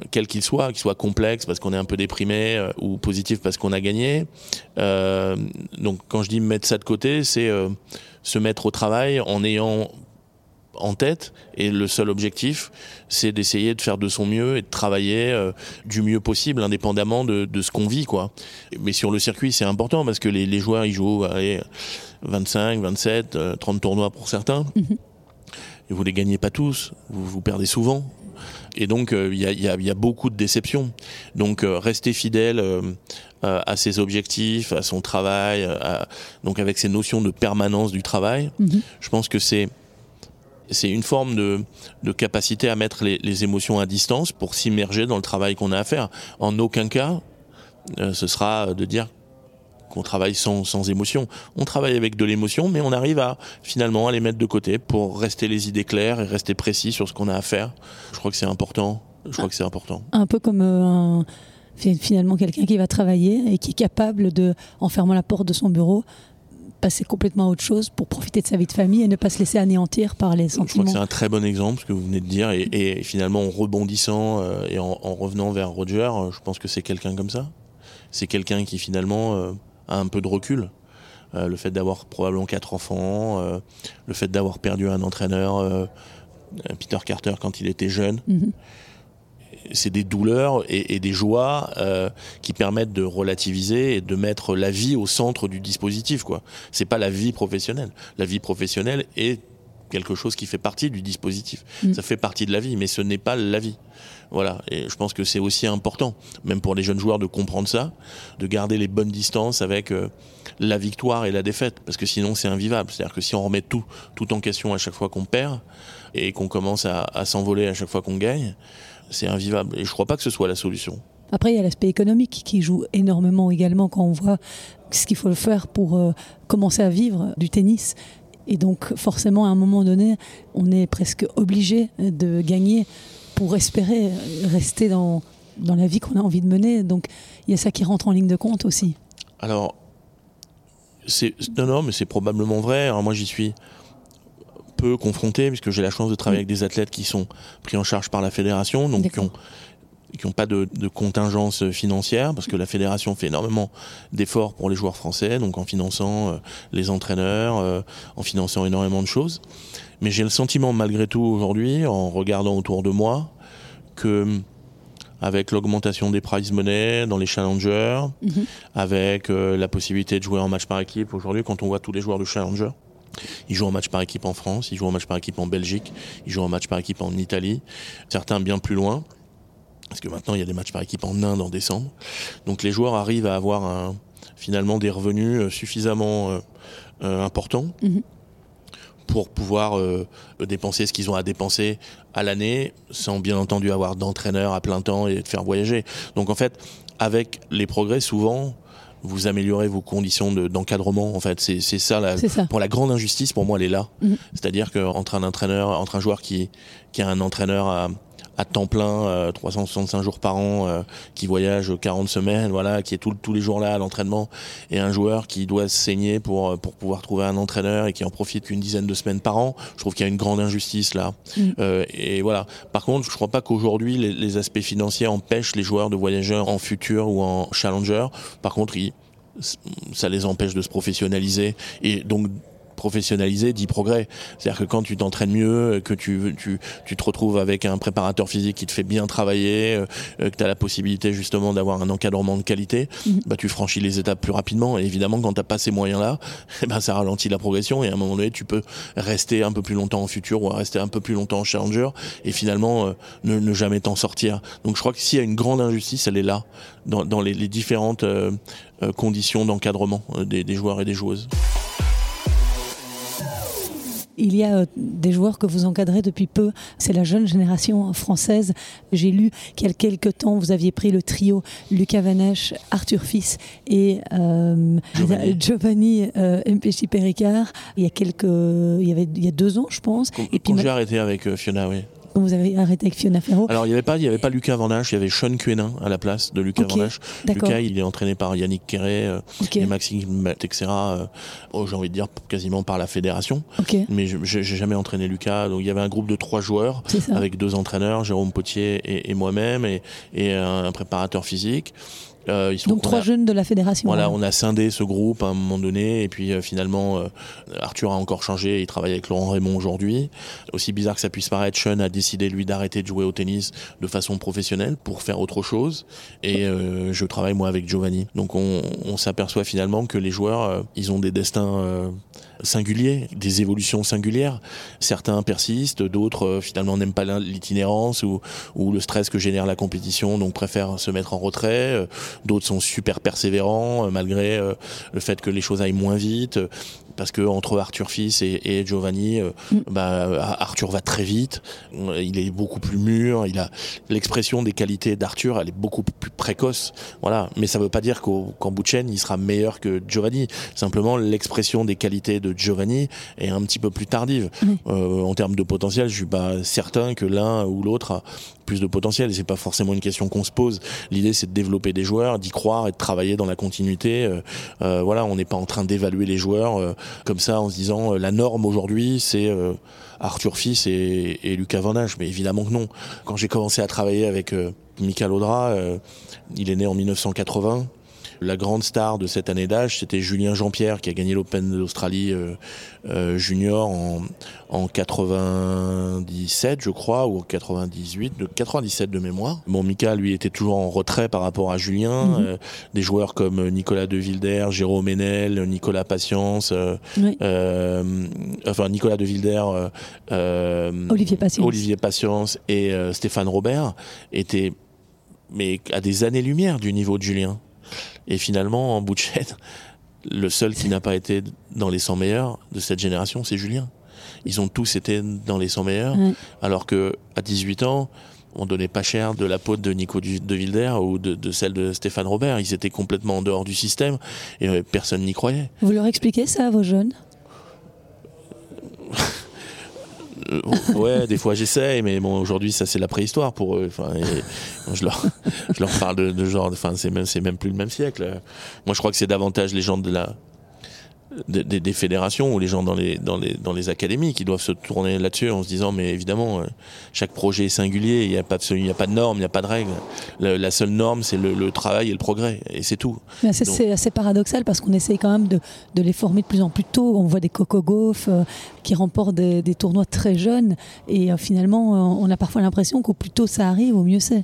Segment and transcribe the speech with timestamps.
[0.09, 3.39] quel qu'il soit, qu'il soit complexe parce qu'on est un peu déprimé euh, ou positif
[3.39, 4.25] parce qu'on a gagné.
[4.75, 7.51] donc quand je dis mettre ça de côté, c'est
[8.23, 9.87] se mettre au travail en ayant
[10.77, 12.71] en tête et le seul objectif
[13.09, 15.51] c'est d'essayer de faire de son mieux et de travailler euh,
[15.85, 18.31] du mieux possible indépendamment de, ce qu'on vit quoi
[18.79, 21.61] mais sur le circuit c'est important parce que les, joueurs ils jouent allez,
[22.23, 24.97] 25 27 30 tournois pour certains mhm.
[25.89, 28.03] et vous les gagnez pas tous vous, vous perdez souvent
[28.75, 30.91] et donc euh, il y, a, beaucoup de déceptions
[31.35, 32.61] donc euh, rester fidèle
[33.41, 35.67] à ses objectifs à son travail
[36.43, 38.81] donc avec ces notions de permanence du travail mhm.
[38.99, 39.69] je pense que c'est
[40.69, 45.21] c'est une forme de, capacité à mettre les, émotions à distance pour s'immerger dans le
[45.21, 46.09] travail qu'on a à faire.
[46.39, 47.19] En aucun cas,
[47.99, 49.07] euh, ce sera de dire
[49.89, 51.27] qu'on travaille sans, émotion.
[51.55, 54.77] On travaille avec de l'émotion, mais on arrive à finalement à les mettre de côté
[54.77, 57.73] pour rester les idées claires et rester précis sur ce qu'on a à faire.
[58.11, 59.01] Je crois que c'est important.
[59.25, 60.03] Je crois que c'est important.
[60.11, 61.23] Un peu comme euh,
[61.77, 65.53] finalement quelqu'un qui va travailler et qui est capable de, en fermant la porte de
[65.53, 66.03] son bureau,
[66.85, 69.31] passer complètement à autre chose pour profiter de sa vie de famille et ne pas
[69.31, 70.83] se laisser anéantir par les Je crois sentiments.
[70.83, 72.51] que c'est un très bon exemple ce que vous venez de dire.
[72.51, 76.59] Et, et finalement, en rebondissant euh, et en, en revenant vers Roger, euh, je pense
[76.59, 77.49] que c'est quelqu'un comme ça.
[78.11, 79.53] C'est quelqu'un qui finalement euh,
[79.87, 80.69] a un peu de recul.
[81.33, 83.41] Le fait d'avoir probablement quatre enfants,
[84.05, 85.89] le fait d'avoir perdu un entraîneur,
[86.79, 88.21] Peter Carter, quand il était jeune.
[88.27, 88.53] Mhm.
[89.71, 92.09] C'est des douleurs et, et des joies euh,
[92.41, 96.23] qui permettent de relativiser et de mettre la vie au centre du dispositif.
[96.23, 96.41] quoi.
[96.71, 97.91] C'est pas la vie professionnelle.
[98.17, 99.39] La vie professionnelle est
[99.89, 101.63] quelque chose qui fait partie du dispositif.
[101.83, 101.93] Mm.
[101.93, 103.77] Ça fait partie de la vie, mais ce n'est pas la vie.
[104.31, 104.61] Voilà.
[104.69, 107.93] Et je pense que c'est aussi important, même pour les jeunes joueurs, de comprendre ça,
[108.39, 110.09] de garder les bonnes distances avec euh,
[110.59, 112.91] la victoire et la défaite, parce que sinon c'est invivable.
[112.91, 115.59] C'est-à-dire que si on remet tout, tout en question à chaque fois qu'on perd
[116.13, 118.55] et qu'on commence à, à s'envoler à chaque fois qu'on gagne,
[119.09, 119.77] c'est invivable.
[119.77, 120.99] Et je crois pas que ce soit la solution.
[121.31, 124.37] Après, il y a l'aspect économique qui joue énormément également quand on voit
[124.91, 126.11] ce qu'il faut faire pour euh,
[126.47, 127.95] commencer à vivre du tennis.
[128.47, 130.17] Et donc, forcément, à un moment donné,
[130.53, 132.85] on est presque obligé de gagner
[133.33, 134.11] pour espérer
[134.45, 135.23] rester dans,
[135.57, 136.83] dans la vie qu'on a envie de mener.
[136.83, 137.07] Donc,
[137.47, 138.95] il y a ça qui rentre en ligne de compte aussi.
[139.39, 139.75] Alors,
[141.57, 142.87] non, non, mais c'est probablement vrai.
[142.87, 143.53] Alors moi, j'y suis
[144.75, 147.27] peu confronté puisque j'ai la chance de travailler avec des athlètes qui sont
[147.63, 149.31] pris en charge par la fédération, donc qui ont
[150.17, 153.69] qui n'ont pas de, de contingence financière, parce que la fédération fait énormément
[154.13, 156.37] d'efforts pour les joueurs français, donc en finançant euh,
[156.71, 157.81] les entraîneurs, euh,
[158.15, 159.41] en finançant énormément de choses.
[159.99, 163.29] Mais j'ai le sentiment, malgré tout, aujourd'hui, en regardant autour de moi,
[163.95, 164.25] que
[165.21, 168.45] avec l'augmentation des prize money dans les challengers, Mhm.
[168.73, 171.13] avec euh, la possibilité de jouer en match par équipe.
[171.13, 172.69] Aujourd'hui, quand on voit tous les joueurs de Challenger,
[173.49, 175.47] ils jouent en match par équipe en France, ils jouent en match par équipe en
[175.47, 175.91] Belgique,
[176.25, 177.61] ils jouent en match par équipe en Italie,
[178.09, 179.03] certains bien plus loin,
[179.89, 181.89] parce que maintenant il y a des matchs par équipe en Inde en décembre.
[182.45, 183.95] Donc les joueurs arrivent à avoir un-
[184.35, 186.39] finalement des revenus euh, suffisamment euh,
[187.03, 188.01] euh, importants Mhm.
[189.07, 190.07] pour pouvoir euh,
[190.39, 191.77] dépenser ce qu'ils ont à dépenser
[192.13, 195.85] à l'année, sans bien entendu avoir d'entraîneur à plein temps et de faire voyager.
[196.15, 196.57] Donc en fait,
[196.99, 198.55] avec les progrès, souvent,
[199.03, 201.15] vous améliorez vos conditions de- d'encadrement.
[201.15, 202.45] en fait, c'est c'est ça, la, ça.
[202.47, 203.87] pour la grande injustice, pour moi, elle est là.
[204.01, 204.17] Mhm.
[204.33, 206.49] C'est-à-dire qu'entre un entraîneur, entre un joueur qui,
[206.91, 207.87] qui a un entraîneur à,
[208.37, 210.81] à temps plein, euh, 365 jours par an, euh,
[211.13, 214.29] qui voyage 40 semaines, voilà, qui est tout- tous les jours là à l'entraînement,
[214.71, 218.03] et un joueur qui doit saigner pour, euh, pour pouvoir trouver un entraîneur et qui
[218.03, 220.39] en profite qu'une dizaine de semaines par an, je trouve qu'il y a une grande
[220.39, 221.13] injustice là.
[221.37, 221.55] Mhm.
[221.59, 222.45] Euh, et voilà.
[222.71, 226.35] Par contre, je crois pas qu'aujourd'hui les, les aspects financiers empêchent les joueurs de voyager
[226.35, 228.07] en futur ou en challenger.
[228.41, 228.93] Par contre, ils-
[229.93, 232.27] ça les empêche de se professionnaliser et donc
[232.75, 234.07] professionnaliser dit progrès.
[234.37, 238.29] C'est-à-dire que quand tu t'entraînes mieux, que tu, tu, tu te retrouves avec un préparateur
[238.29, 239.85] physique qui te fait bien travailler, euh,
[240.21, 243.19] euh, que tu as la possibilité justement d'avoir un encadrement de qualité, Mhm.
[243.25, 244.77] bah, tu franchis les étapes plus rapidement.
[244.77, 246.19] Et évidemment, quand tu pas ces moyens-là,
[246.63, 248.61] eh ben, ça ralentit la progression et à un moment donné, tu peux
[248.97, 251.89] rester un peu plus longtemps en futur ou rester un peu plus longtemps en challenger
[252.23, 254.41] et finalement euh, ne, ne jamais t'en sortir.
[254.63, 256.43] Donc je crois que s'il y a une grande injustice, elle est là,
[256.85, 258.31] dans, dans les, les différentes euh,
[258.95, 261.27] conditions d'encadrement des, des joueurs et des joueuses.
[264.17, 266.51] Il y a euh, des joueurs que vous encadrez depuis peu.
[266.77, 268.53] C'est la jeune génération française.
[268.91, 273.01] J'ai lu qu'il y a quelques temps, vous aviez pris le trio Lucas Vanesh, Arthur
[273.03, 275.35] Fils et euh, Giovanni.
[275.39, 276.41] Giovanni euh.
[277.77, 280.11] Il y a quelques, il y avait, il y a deux ans, je pense.
[280.31, 281.83] Et puis j'ai arrêté avec euh, Fiona, oui.
[282.15, 283.45] Quand vous avez arrêté avec Fiona Ferro.
[283.49, 285.09] Alors il n'y avait pas, il y avait pas Lucas Van Hache, il y avait
[285.09, 286.99] Sean Quenin à la place de Lucas Ok, Van Hache.
[287.25, 287.49] D'accord.
[287.49, 289.57] Lucas, il est entraîné par Yannick Kéré euh, Ok.
[289.57, 291.05] et Maxime Texera, euh,
[291.51, 293.43] oh, j'ai envie de dire quasiment par la fédération.
[293.59, 293.75] Ok.
[293.89, 295.49] Mais je- j'ai jamais entraîné Lucas.
[295.49, 299.11] Donc il y avait un groupe de trois joueurs avec deux entraîneurs, Jérôme Potier et,
[299.11, 299.81] et moi-même, et,
[300.13, 301.73] et un préparateur physique.
[302.27, 303.87] Euh, il se Donc trois a- jeunes de la fédération.
[303.87, 304.11] Voilà, hein.
[304.11, 307.07] on a scindé ce groupe à un moment donné, et puis euh, finalement, euh,
[307.59, 310.09] Arthur a encore changé, il travaille avec Laurent Raymond aujourd'hui.
[310.53, 313.51] Aussi bizarre que ça puisse paraître, Sean a décidé lui d'arrêter de jouer au tennis
[313.81, 315.85] de façon professionnelle pour faire autre chose,
[316.23, 318.07] et euh, je travaille moi avec Giovanni.
[318.15, 321.89] Donc on, on s'aperçoit finalement que les joueurs, euh, ils ont des destins euh,
[322.41, 324.41] singuliers, des évolutions singulières.
[324.79, 328.21] Certains persistent, d'autres euh, finalement n'aiment pas l'itinérance ou,
[328.55, 331.73] ou le stress que génère la compétition, donc préfèrent se mettre en retrait.
[331.73, 331.85] Euh,
[332.25, 334.39] D'autres sont super persévérants euh, malgré
[334.93, 336.39] le fait que les choses aillent moins vite.
[336.95, 339.57] Parce que entre Arthur Fils et, et Giovanni, euh, Mm.
[339.69, 341.41] bah, Arthur va très vite.
[341.73, 343.25] Il est beaucoup plus mûr.
[343.27, 343.49] Il a
[343.89, 346.73] l'expression des qualités d'Arthur, elle est beaucoup plus précoce.
[347.01, 347.29] Voilà.
[347.35, 350.27] Mais ça veut pas dire qu'au qu'en bout de chaîne, il sera meilleur que Giovanni.
[350.55, 354.29] Simplement, l'expression des qualités de Giovanni est un petit peu plus tardive.
[354.43, 354.57] Oui.
[354.67, 358.03] Euh, en termes de potentiel, je suis pas certain que l'un ou l'autre a
[358.45, 359.13] plus de potentiel.
[359.13, 360.61] C'est pas forcément une question qu'on se pose.
[360.91, 364.05] L'idée, c'est de développer des joueurs, d'y croire et de travailler dans la continuité.
[364.05, 364.21] Euh,
[364.61, 367.55] euh, voilà, on n'est pas en train d'évaluer les joueurs euh, comme ça en se
[367.55, 369.29] disant la norme aujourd'hui, c'est
[369.99, 371.97] Arthur Fils et, et Lucas Van Hache.
[371.99, 372.67] Mais évidemment que non.
[373.03, 374.33] Quand j'ai commencé à travailler avec
[374.79, 375.55] Michael Audra,
[376.35, 377.67] il est né en 1980.
[378.21, 382.11] La grande star de cette année d'âge, c'était Julien Jean-Pierre qui a gagné l'Open d'Australie
[382.11, 382.35] euh,
[382.87, 384.01] euh, junior en,
[384.49, 389.41] en 97, je crois, ou en 98, de 97 de mémoire.
[389.47, 392.05] Bon, Mika, lui, était toujours en retrait par rapport à Julien.
[392.05, 392.25] Mhm.
[392.25, 392.37] Euh,
[392.73, 397.17] des joueurs comme Nicolas De Wilder, Jérôme Ménel, Nicolas Patience, euh, Oui.
[397.21, 398.05] euh,
[398.47, 399.69] enfin Nicolas De Wilder, euh,
[400.11, 401.45] euh, Olivier Patience.
[401.45, 403.73] Olivier Patience et euh, Stéphane Robert
[404.11, 404.53] étaient
[405.33, 407.39] mais à des années-lumière du niveau de Julien.
[408.07, 409.25] Et finalement, en bout de chaîne,
[410.11, 411.23] le seul qui n'a pas été
[411.55, 413.69] dans les 100 meilleurs de cette génération, c'est Julien.
[414.25, 416.13] Ils ont tous été dans les 100 meilleurs, Ouais.
[416.41, 417.89] alors que à 18 ans,
[418.35, 421.53] on donnait pas cher de la peau de Nico de Wilder ou de, de celle
[421.53, 422.39] de Stéphane Robert.
[422.39, 423.97] Ils étaient complètement en dehors du système
[424.41, 425.49] et euh, personne n'y croyait.
[425.61, 426.91] Vous leur expliquez ça à vos jeunes
[430.14, 430.14] Euh,
[430.75, 433.65] ouais, des fois j'essaye, mais bon, aujourd'hui ça c'est la préhistoire pour eux.
[433.67, 434.03] Enfin, et
[434.73, 435.05] je leur,
[435.53, 438.21] je leur parle de, de genre, enfin c'est même, c'est même plus le même siècle.
[438.65, 440.15] Moi, je crois que c'est davantage les gens de la,
[441.27, 444.25] des, des- des fédérations ou les gens dans les, dans les, dans les académies qui
[444.25, 446.45] doivent se tourner là-dessus en se disant, mais évidemment, euh,
[446.93, 448.03] chaque projet est singulier.
[448.05, 449.47] Il n'y a pas de, il a pas de normes, il n'y a pas de
[449.47, 449.71] règles.
[450.19, 452.97] La, la seule norme, c'est le, le travail et le progrès, et c'est tout.
[453.31, 455.39] C'est- assez paradoxal parce qu'on essaye quand même de,
[455.75, 456.97] de les former de plus en plus tôt.
[456.97, 458.23] On voit des coco Gauff euh,
[458.63, 460.55] qui remportent des, des tournois très jeunes
[460.87, 463.99] et euh, finalement euh, on a parfois l'impression qu'au plus tôt ça arrive, au mieux
[463.99, 464.23] c'est.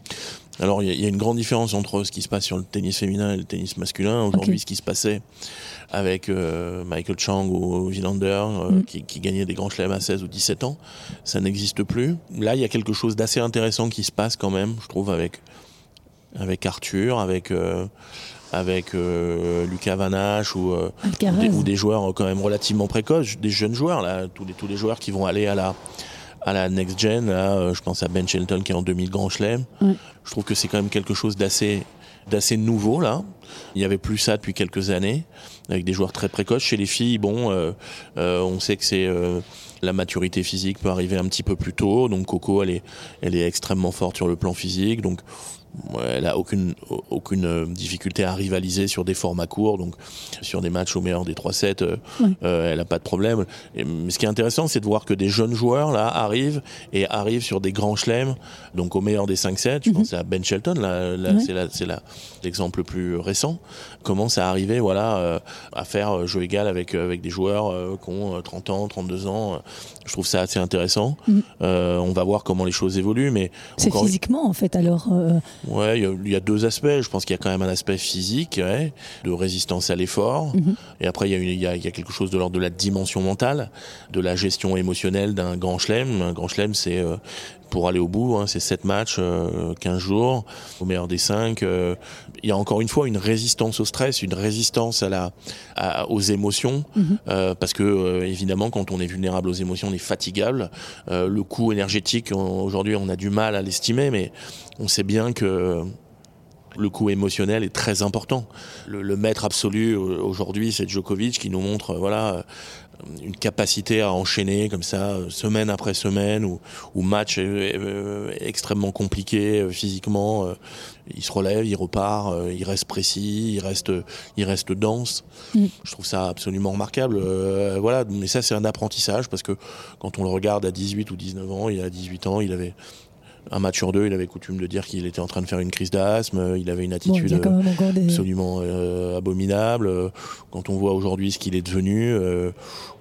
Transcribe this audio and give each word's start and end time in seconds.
Alors, 0.60 0.84
il 0.84 0.89
y, 0.89 0.91
a- 0.91 0.93
il 0.93 1.01
y 1.01 1.06
a 1.06 1.08
une 1.08 1.17
grande 1.17 1.38
différence 1.38 1.73
entre 1.73 2.04
ce 2.04 2.12
qui 2.12 2.21
se 2.21 2.27
passe 2.30 2.43
sur 2.45 2.58
le 2.58 2.63
tennis 2.63 2.97
féminin 2.97 3.34
et 3.34 3.38
le 3.38 3.43
tennis 3.45 3.77
masculin. 3.77 4.25
Aujourd'hui, 4.25 4.60
ce 4.60 4.65
qui 4.65 4.75
se 4.75 4.82
passait 4.84 5.21
avec 5.93 6.30
euh, 6.30 6.84
Michael 6.86 7.19
Chang 7.19 7.45
ou 7.47 7.88
Villander, 7.88 8.25
euh, 8.27 8.71
Mm. 8.71 8.84
qui, 8.86 9.04
qui 9.04 9.19
gagnait 9.19 9.45
des 9.45 9.54
grands 9.54 9.69
chelems 9.69 9.91
à 9.91 9.99
16 9.99 10.23
ou 10.23 10.27
17 10.27 10.63
ans, 10.63 10.77
ça 11.23 11.39
n'existe 11.41 11.84
plus. 11.84 12.15
Là, 12.38 12.56
il 12.56 12.62
y 12.62 12.63
a 12.63 12.69
quelque 12.69 12.93
chose 12.93 13.15
d'assez 13.15 13.39
intéressant 13.41 13.89
qui 13.89 14.04
se 14.04 14.12
passe 14.12 14.36
quand 14.38 14.49
même, 14.51 14.75
je 14.82 14.88
trouve, 14.88 15.10
avec, 15.10 15.41
avec 16.39 16.65
Arthur, 16.65 17.19
avec, 17.19 17.51
euh, 17.51 17.86
avec 18.54 18.95
euh, 18.95 19.65
Lucas 19.67 19.95
Van 19.97 20.13
Hache 20.13 20.56
ou, 20.56 20.73
ou, 20.73 21.10
des, 21.19 21.49
ou 21.49 21.63
des 21.63 21.75
joueurs 21.75 22.13
quand 22.13 22.25
même 22.25 22.41
relativement 22.41 22.88
précoces, 22.88 23.38
des 23.38 23.49
jeunes 23.49 23.73
joueurs, 23.73 24.01
là, 24.01 24.27
tous 24.34 24.45
les, 24.45 24.54
tous 24.54 24.67
les 24.67 24.77
joueurs 24.77 24.99
qui 24.99 25.12
vont 25.12 25.25
aller 25.25 25.47
à 25.47 25.56
la, 25.56 25.75
à 26.43 26.54
la 26.54 26.69
next 26.69 26.97
gen, 26.99 27.27
là, 27.30 27.73
je 27.73 27.82
pense 27.82 28.01
à 28.01 28.08
Ben 28.08 28.27
Shelton 28.27 28.62
qui 28.62 28.71
est 28.71 28.75
en 28.75 28.82
2000 28.82 29.10
Grand 29.10 29.27
Chelem. 29.30 29.65
Je 29.82 30.32
trouve 30.32 30.43
que 30.45 30.56
c'est 30.56 30.67
quand 30.69 30.77
même 30.77 30.89
quelque 30.89 31.13
chose 31.13 31.36
d'assez 31.36 31.84
d'assez 32.29 32.57
nouveau 32.57 33.01
là. 33.01 33.23
Il 33.75 33.79
n'y 33.79 33.86
avait 33.86 33.97
plus 33.97 34.17
ça 34.17 34.38
depuis 34.38 34.53
quelques 34.53 34.89
années, 34.89 35.25
avec 35.69 35.84
des 35.84 35.93
joueurs 35.93 36.12
très 36.12 36.29
précoces. 36.29 36.63
Chez 36.63 36.77
les 36.77 36.86
filles, 36.86 37.17
bon, 37.17 37.51
euh, 37.51 37.71
euh, 38.17 38.41
on 38.41 38.60
sait 38.60 38.77
que 38.77 38.86
c'est 38.86 39.05
euh, 39.05 39.41
la 39.81 39.93
maturité 39.93 40.43
physique 40.43 40.79
peut 40.79 40.89
arriver 40.89 41.17
un 41.17 41.25
petit 41.25 41.43
peu 41.43 41.55
plus 41.55 41.73
tôt. 41.73 42.07
Donc 42.07 42.27
Coco, 42.27 42.63
elle 42.63 42.69
est, 42.69 42.84
elle 43.21 43.36
est 43.36 43.45
extrêmement 43.45 43.91
forte 43.91 44.17
sur 44.17 44.27
le 44.27 44.36
plan 44.36 44.53
physique. 44.53 45.01
Donc 45.01 45.21
elle 46.03 46.25
a 46.25 46.38
aucune 46.38 46.73
aucune 47.10 47.45
euh, 47.45 47.65
difficulté 47.65 48.23
à 48.23 48.34
rivaliser 48.34 48.88
sur 48.88 49.05
des 49.05 49.13
formats 49.13 49.47
courts. 49.47 49.77
Donc 49.77 49.95
sur 50.41 50.62
des 50.62 50.69
matchs 50.69 50.95
au 50.95 51.01
meilleur 51.01 51.25
des 51.25 51.34
3 51.36 51.53
sets, 51.53 51.81
euh, 51.81 51.97
Ouais. 52.19 52.29
euh, 52.43 52.71
elle 52.73 52.79
a 52.79 52.86
pas 52.86 52.97
de 52.97 53.03
problème. 53.03 53.45
Et, 53.75 53.84
mais 53.84 54.12
ce 54.12 54.19
qui 54.19 54.25
est 54.25 54.29
intéressant, 54.29 54.67
c'est 54.67 54.79
de 54.79 54.86
voir 54.86 55.05
que 55.05 55.13
des 55.13 55.29
jeunes 55.29 55.53
joueurs 55.53 55.91
là 55.91 56.07
arrivent 56.07 56.62
et 56.93 57.07
arrivent 57.07 57.43
sur 57.43 57.62
des 57.62 57.71
grands 57.71 57.95
chelems. 57.95 58.36
Donc 58.75 58.95
au 58.95 59.01
meilleur 59.01 59.27
des 59.27 59.36
5 59.36 59.57
sets, 59.60 59.79
je 59.86 59.89
Mhm. 59.89 59.95
pense 59.95 60.13
à 60.13 60.23
Ben 60.23 60.43
Shelton, 60.43 60.75
là, 60.75 61.15
là, 61.17 61.31
c'est 61.39 61.86
l'exemple 62.43 62.79
le 62.79 62.84
plus 62.84 63.15
récent, 63.17 63.60
commence 64.03 64.37
à 64.37 64.49
arriver 64.49 64.79
voilà, 64.79 65.17
euh, 65.17 65.39
à 65.73 65.85
faire 65.85 66.25
jeu 66.27 66.41
égal 66.43 66.67
avec, 66.67 66.93
euh, 66.95 67.05
avec 67.05 67.21
des 67.21 67.29
joueurs 67.29 67.71
euh, 67.71 67.97
qui 68.03 68.09
ont 68.09 68.35
euh, 68.37 68.41
30 68.41 68.69
ans, 68.69 68.87
32 68.87 69.27
ans. 69.27 69.61
Je 70.05 70.11
trouve 70.13 70.25
ça 70.25 70.41
assez 70.41 70.59
intéressant. 70.59 71.15
Euh, 71.61 71.97
on 71.97 72.11
va 72.11 72.23
voir 72.23 72.43
comment 72.43 72.65
les 72.65 72.71
choses 72.71 72.97
évoluent, 72.97 73.31
mais 73.31 73.51
C'est 73.77 73.93
physiquement 73.93 74.47
en 74.47 74.53
fait 74.53 74.75
alors. 74.75 75.07
Ouais, 75.67 75.99
il 75.99 76.03
y 76.03 76.05
a- 76.05 76.15
il 76.25 76.31
y, 76.31 76.35
a 76.35 76.39
deux 76.39 76.65
aspects. 76.65 76.87
Je 77.01 77.09
pense 77.09 77.23
qu'il 77.25 77.33
y 77.33 77.39
a 77.39 77.41
quand 77.41 77.49
même 77.49 77.61
un 77.61 77.69
aspect 77.69 77.97
physique, 77.97 78.59
ouais, 78.61 78.93
de 79.23 79.31
résistance 79.31 79.89
à 79.89 79.95
l'effort. 79.95 80.55
Mhm. 80.55 80.75
Et 81.01 81.07
après, 81.07 81.29
il 81.29 81.31
y, 81.31 81.35
a 81.35 81.37
une- 81.37 81.49
il 81.49 81.59
y, 81.59 81.67
a, 81.67 81.75
y 81.75 81.87
a 81.87 81.91
quelque 81.91 82.11
chose 82.11 82.29
de 82.31 82.37
l'ordre 82.37 82.55
de 82.55 82.61
la 82.61 82.69
dimension 82.69 83.21
mentale, 83.21 83.69
de 84.11 84.19
la 84.19 84.35
gestion 84.35 84.75
émotionnelle 84.75 85.33
d'un 85.35 85.55
grand 85.57 85.77
chelem. 85.77 86.21
Un 86.21 86.33
grand 86.33 86.47
chelem, 86.47 86.73
c'est 86.73 86.97
euh, 86.97 87.17
pour 87.71 87.88
aller 87.88 87.97
au 87.99 88.07
bout, 88.07 88.38
hein, 88.38 88.45
c'est 88.45 88.60
7 88.60 88.86
matchs, 88.86 89.15
euh, 89.17 89.73
15 89.79 89.97
jours, 89.97 90.45
au 90.79 90.86
meilleur 90.86 91.07
des 91.07 91.17
5. 91.17 91.62
il 91.63 92.49
y 92.49 92.51
a 92.51 92.57
encore 92.57 92.81
une 92.81 92.88
fois 92.88 93.07
une 93.07 93.17
résistance 93.17 93.79
au 93.79 93.86
stress, 93.86 94.21
une 94.21 94.34
résistance 94.36 95.01
à 95.01 95.10
la, 95.10 95.31
à- 95.75 96.07
aux 96.10 96.19
émotions, 96.19 96.84
euh, 97.27 97.55
parce 97.55 97.73
que 97.73 97.81
euh, 97.84 98.27
évidemment, 98.27 98.69
quand 98.69 98.91
on 98.91 98.99
est 98.99 99.07
vulnérable 99.07 99.49
aux 99.49 99.53
émotions, 99.53 99.88
on 99.89 99.93
est 99.93 99.97
fatigable. 99.97 100.69
Euh, 101.10 101.27
le 101.27 101.43
coût 101.43 101.71
énergétique, 101.71 102.31
aujourd'hui, 102.36 102.95
on 102.95 103.10
a 103.10 103.15
du 103.15 103.29
mal 103.31 103.55
à 103.55 103.62
l'estimer, 103.62 104.12
mais 104.12 104.31
on 104.79 104.88
sait 104.88 105.03
bien 105.03 105.34
que 105.34 105.81
le 106.77 106.89
coût 106.89 107.10
émotionnel 107.10 107.63
est 107.65 107.73
très 107.73 108.01
important. 108.01 108.45
Le, 108.88 109.01
le 109.01 109.17
maître 109.17 109.43
absolu 109.43 109.91
euh, 109.93 110.21
aujourd'hui, 110.21 110.71
c'est 110.71 110.88
Djokovic 110.88 111.38
qui 111.38 111.49
nous 111.49 111.60
montre, 111.60 111.91
euh, 111.91 111.97
voilà, 111.99 112.34
euh, 112.36 112.43
une 113.21 113.35
capacité 113.35 114.01
à 114.01 114.11
enchaîner 114.11 114.69
comme 114.69 114.83
ça, 114.83 115.11
euh, 115.11 115.29
semaine 115.29 115.69
après 115.69 115.93
semaine, 115.93 116.45
ou, 116.45 116.59
ou 116.95 117.01
match 117.01 117.37
euh, 117.37 117.71
euh, 117.75 118.31
extrêmement 118.39 118.91
compliqué 118.91 119.61
euh, 119.61 119.69
physiquement. 119.69 120.45
euh, 120.45 120.53
il 121.15 121.23
se 121.23 121.31
relève, 121.31 121.65
il 121.65 121.75
repart, 121.75 122.33
euh, 122.33 122.53
il 122.53 122.63
reste 122.63 122.85
précis, 122.85 123.53
il 123.53 123.59
reste, 123.59 123.91
il 124.37 124.43
reste 124.43 124.71
dense. 124.71 125.23
Mm. 125.55 125.65
Je 125.83 125.91
trouve 125.91 126.05
ça 126.05 126.27
absolument 126.27 126.71
remarquable. 126.71 127.17
Euh, 127.17 127.77
voilà, 127.79 128.05
mais 128.09 128.27
ça 128.27 128.41
c'est 128.41 128.55
un 128.55 128.65
apprentissage 128.65 129.29
parce 129.29 129.43
que 129.43 129.53
quand 129.99 130.19
on 130.19 130.23
le 130.23 130.29
regarde 130.29 130.65
à 130.65 130.71
18 130.71 131.11
ou 131.11 131.15
19 131.15 131.51
ans, 131.51 131.69
il 131.69 131.81
a 131.81 131.89
18 131.89 132.27
ans, 132.27 132.41
il 132.41 132.53
avait 132.53 132.73
un 133.49 133.60
match 133.60 133.77
sur 133.77 133.91
deux, 133.91 134.06
il 134.06 134.13
avait 134.13 134.27
coutume 134.27 134.58
de 134.58 134.67
dire 134.67 134.86
qu'il 134.86 135.06
était 135.06 135.19
en 135.19 135.27
train 135.27 135.41
de 135.41 135.47
faire 135.47 135.60
une 135.60 135.71
crise 135.71 135.89
d'asthme, 135.89 136.56
il 136.58 136.69
avait 136.69 136.84
une 136.86 136.93
attitude 136.93 137.25
des. 137.27 138.06
absolument 138.06 138.60
euh, 138.62 139.17
abominable. 139.17 139.88
Euh, 139.88 140.10
Quand 140.51 140.69
on 140.69 140.77
voit 140.77 140.93
aujourd'hui 140.93 141.32
ce 141.32 141.39
qu'il 141.39 141.56
est 141.56 141.62
devenu, 141.62 142.12
euh, 142.13 142.51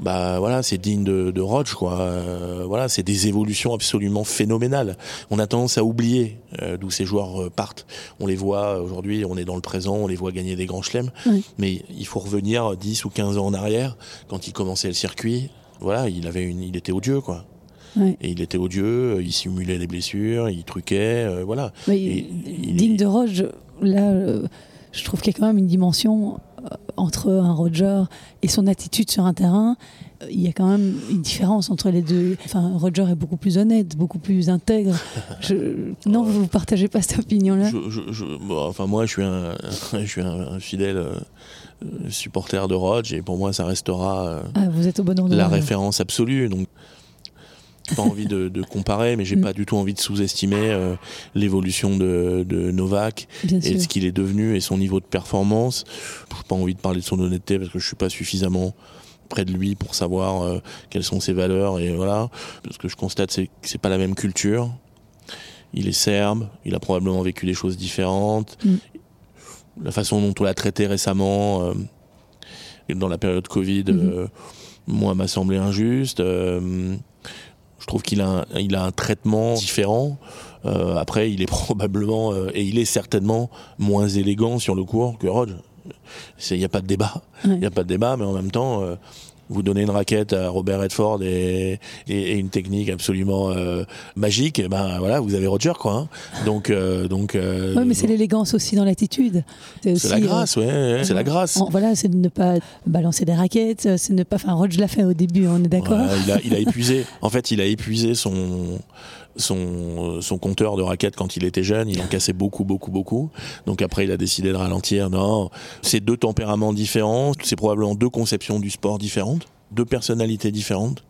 bah 0.00 0.38
voilà, 0.38 0.62
c'est 0.62 0.78
digne 0.78 1.04
de, 1.04 1.30
de 1.30 1.40
Roche, 1.40 1.74
quoi. 1.74 2.00
Euh, 2.00 2.64
voilà, 2.66 2.88
c'est 2.88 3.02
des 3.02 3.28
évolutions 3.28 3.74
absolument 3.74 4.24
phénoménales. 4.24 4.96
On 5.30 5.38
a 5.38 5.46
tendance 5.46 5.76
à 5.78 5.84
oublier 5.84 6.38
euh, 6.62 6.76
d'où 6.76 6.90
ces 6.90 7.04
joueurs 7.04 7.42
euh, 7.42 7.50
partent. 7.50 7.86
On 8.18 8.26
les 8.26 8.36
voit 8.36 8.76
euh, 8.76 8.82
aujourd'hui, 8.82 9.24
on 9.28 9.36
est 9.36 9.44
dans 9.44 9.56
le 9.56 9.60
présent, 9.62 9.96
on 9.96 10.06
les 10.06 10.16
voit 10.16 10.32
gagner 10.32 10.56
des 10.56 10.66
grands 10.66 10.82
chelems, 10.82 11.10
Oui. 11.26 11.44
mais 11.58 11.82
il 11.96 12.06
faut 12.06 12.20
revenir 12.20 12.76
10 12.76 13.04
ou 13.04 13.10
15 13.10 13.36
ans 13.38 13.46
en 13.46 13.54
arrière, 13.54 13.96
quand 14.28 14.46
il 14.46 14.52
commençait 14.52 14.88
le 14.88 14.94
circuit. 14.94 15.50
Voilà, 15.80 16.08
il 16.08 16.26
avait 16.26 16.42
une, 16.44 16.62
il 16.62 16.76
était 16.76 16.92
odieux, 16.92 17.20
quoi. 17.20 17.44
Ouais. 17.96 18.16
Et 18.20 18.30
il 18.30 18.40
était 18.40 18.58
odieux, 18.58 19.16
euh, 19.16 19.22
il 19.22 19.32
simulait 19.32 19.78
les 19.78 19.86
blessures, 19.86 20.48
il 20.48 20.64
truquait, 20.64 21.24
euh, 21.26 21.42
voilà. 21.44 21.72
Mais 21.88 21.98
Et 21.98 22.30
il 22.62 22.76
digne 22.76 22.96
de 22.96 23.06
Roger, 23.06 23.48
là, 23.82 24.10
euh, 24.10 24.46
je 24.92 25.04
trouve 25.04 25.20
qu'il 25.20 25.32
y 25.32 25.36
a 25.36 25.38
quand 25.38 25.46
même 25.46 25.58
une 25.58 25.66
dimension 25.66 26.38
entre 26.96 27.30
un 27.30 27.52
Roger 27.52 28.02
et 28.42 28.48
son 28.48 28.66
attitude 28.66 29.10
sur 29.10 29.24
un 29.24 29.32
terrain. 29.32 29.76
Il 30.30 30.38
y 30.40 30.46
a 30.48 30.52
quand 30.52 30.68
même 30.68 30.94
une 31.10 31.22
différence 31.22 31.70
entre 31.70 31.88
les 31.90 32.02
deux. 32.02 32.36
Enfin, 32.44 32.72
Roger 32.76 33.06
est 33.10 33.14
beaucoup 33.14 33.38
plus 33.38 33.56
honnête, 33.56 33.96
beaucoup 33.96 34.18
plus 34.18 34.50
intègre. 34.50 34.94
Je- 35.40 35.92
Non, 36.06 36.22
vous 36.22 36.42
ne 36.42 36.46
partagez 36.46 36.88
pas 36.88 37.00
cette 37.00 37.20
opinion-là? 37.20 37.70
Bon, 38.46 38.58
enfin 38.66 38.86
moi 38.86 39.06
je 39.06 39.10
suis 39.12 39.22
un, 39.22 39.54
je 39.94 40.04
suis 40.04 40.20
un, 40.20 40.40
un 40.52 40.60
fidèle 40.60 40.98
euh, 40.98 41.14
supporter 42.10 42.68
de 42.68 42.74
Rodge 42.74 43.14
et 43.14 43.22
pour 43.22 43.38
moi 43.38 43.52
ça 43.54 43.64
restera 43.64 44.42
ah, 44.54 44.68
vous 44.70 44.86
êtes 44.86 45.00
au 45.00 45.04
bon 45.04 45.18
endroit, 45.18 45.34
la 45.36 45.48
référence 45.48 46.00
absolue. 46.00 46.48
Donc 46.50 46.66
pas 47.96 48.02
envie 48.02 48.26
de, 48.26 48.48
de 48.48 48.62
comparer, 48.62 49.16
mais 49.16 49.24
j'ai 49.24 49.36
Mm. 49.36 49.40
pas 49.42 49.52
du 49.52 49.66
tout 49.66 49.76
envie 49.76 49.94
de 49.94 50.00
sous-estimer 50.00 50.56
euh, 50.70 50.94
l'évolution 51.34 51.96
de, 51.96 52.44
de 52.48 52.70
Novak 52.70 53.26
Bien 53.44 53.60
et 53.60 53.74
de 53.74 53.78
ce 53.78 53.88
qu'il 53.88 54.04
est 54.04 54.12
devenu 54.12 54.56
et 54.56 54.60
son 54.60 54.76
niveau 54.78 55.00
de 55.00 55.04
performance. 55.04 55.84
J'ai 56.36 56.42
pas 56.48 56.54
envie 56.54 56.74
de 56.74 56.80
parler 56.80 57.00
de 57.00 57.04
son 57.04 57.18
honnêteté 57.20 57.58
parce 57.58 57.70
que 57.70 57.78
je 57.78 57.86
suis 57.86 57.96
pas 57.96 58.08
suffisamment 58.08 58.74
près 59.28 59.44
de 59.44 59.52
lui 59.52 59.74
pour 59.76 59.94
savoir 59.94 60.42
euh, 60.42 60.58
quelles 60.90 61.04
sont 61.04 61.20
ses 61.20 61.32
valeurs 61.32 61.78
et 61.78 61.94
voilà. 61.94 62.28
Ce 62.70 62.78
que 62.78 62.88
je 62.88 62.96
constate, 62.96 63.30
c'est 63.30 63.46
que 63.46 63.50
c'est 63.62 63.78
pas 63.80 63.88
la 63.88 63.98
même 63.98 64.14
culture. 64.14 64.70
Il 65.72 65.86
est 65.86 65.92
serbe, 65.92 66.48
il 66.64 66.74
a 66.74 66.80
probablement 66.80 67.22
vécu 67.22 67.46
des 67.46 67.54
choses 67.54 67.76
différentes. 67.76 68.58
Mm. 68.64 68.74
La 69.84 69.92
façon 69.92 70.20
dont 70.20 70.34
on 70.40 70.42
l'a 70.44 70.54
traité 70.54 70.86
récemment 70.88 71.62
euh, 71.62 71.74
dans 72.94 73.06
la 73.08 73.18
période 73.18 73.46
Covid, 73.46 73.84
Mhm. 73.86 74.10
euh, 74.12 74.26
moi, 74.88 75.14
m'a 75.14 75.28
semblé 75.28 75.56
injuste. 75.58 76.20
Je 77.80 77.86
trouve 77.86 78.02
qu'il 78.02 78.20
a, 78.20 78.28
un- 78.28 78.44
il 78.58 78.74
a 78.76 78.84
un 78.84 78.90
traitement 78.92 79.54
différent. 79.54 80.18
Euh, 80.66 80.96
après, 80.96 81.32
il 81.32 81.42
est 81.42 81.46
probablement 81.60 82.32
euh, 82.32 82.50
et 82.54 82.62
il 82.62 82.78
est 82.78 82.84
certainement 82.84 83.50
moins 83.78 84.06
élégant 84.08 84.58
sur 84.58 84.74
le 84.74 84.84
court 84.84 85.18
que 85.18 85.26
Rodge. 85.26 85.54
Il 86.50 86.58
n'y 86.58 86.64
a 86.64 86.68
pas 86.68 86.80
de 86.82 86.86
débat. 86.86 87.14
Il 87.44 87.50
Ouais. 87.52 87.56
n'y 87.58 87.66
a 87.66 87.70
pas 87.70 87.82
de 87.82 87.88
débat, 87.88 88.16
mais 88.16 88.24
en 88.24 88.32
même 88.32 88.50
temps, 88.50 88.82
euh, 88.82 88.96
vous 89.50 89.62
donnez 89.62 89.82
une 89.82 89.90
raquette 89.90 90.32
à 90.32 90.48
Robert 90.48 90.80
Redford 90.80 91.22
et, 91.22 91.78
et, 92.08 92.32
et 92.32 92.36
une 92.38 92.48
technique 92.48 92.88
absolument 92.88 93.50
euh, 93.50 93.84
magique, 94.16 94.58
et 94.58 94.68
ben 94.68 94.98
voilà, 94.98 95.20
vous 95.20 95.34
avez 95.34 95.46
Roger 95.46 95.72
quoi. 95.78 95.92
hein. 95.92 96.08
Donc, 96.46 96.70
euh, 96.70 97.08
donc. 97.08 97.34
euh, 97.34 97.74
Oui, 97.76 97.82
mais 97.86 97.94
c'est 97.94 98.06
l'élégance 98.06 98.54
aussi 98.54 98.76
dans 98.76 98.84
l'attitude. 98.84 99.44
c'est 99.82 100.08
la 100.08 100.20
grâce, 100.20 100.56
ouais, 100.56 101.00
c'est 101.02 101.14
la 101.14 101.24
grâce. 101.24 101.60
voilà, 101.70 101.94
c'est 101.94 102.08
de 102.08 102.16
ne 102.16 102.28
pas 102.28 102.54
balancer 102.86 103.24
des 103.24 103.34
raquettes, 103.34 103.96
c'est 103.96 104.12
de 104.12 104.18
ne 104.18 104.22
pas. 104.22 104.36
Enfin, 104.36 104.52
Rodge 104.54 104.78
l'a 104.78 104.88
fait 104.88 105.04
au 105.04 105.12
début, 105.12 105.46
on 105.46 105.58
est 105.64 105.68
d'accord. 105.68 105.98
Ouais, 105.98 106.16
il, 106.24 106.32
a, 106.32 106.38
il 106.44 106.54
a 106.54 106.58
épuisé. 106.68 107.04
En 107.20 107.28
fait, 107.30 107.50
il 107.50 107.60
a 107.60 107.64
épuisé 107.64 108.14
son 108.14 108.78
son 109.40 110.20
son 110.20 110.38
compteur 110.38 110.76
de 110.76 110.82
raquettes 110.82 111.16
quand 111.16 111.36
il 111.36 111.44
était 111.44 111.62
jeune. 111.62 111.88
Il 111.88 112.00
en 112.00 112.06
cassait 112.06 112.32
beaucoup, 112.32 112.64
beaucoup, 112.64 112.90
beaucoup. 112.90 113.30
Donc 113.66 113.82
après, 113.82 114.04
il 114.04 114.12
a 114.12 114.16
décidé 114.16 114.50
de 114.50 114.56
ralentir. 114.56 115.10
Non, 115.10 115.50
c'est 115.82 116.00
deux 116.00 116.16
tempéraments 116.16 116.72
différents. 116.72 117.32
C'est 117.42 117.56
probablement 117.56 117.94
deux 117.94 118.10
conceptions 118.10 118.60
du 118.60 118.70
sport 118.70 118.98
différentes, 118.98 119.46
deux 119.70 119.84
personnalités 119.84 120.50
différentes. 120.50 121.04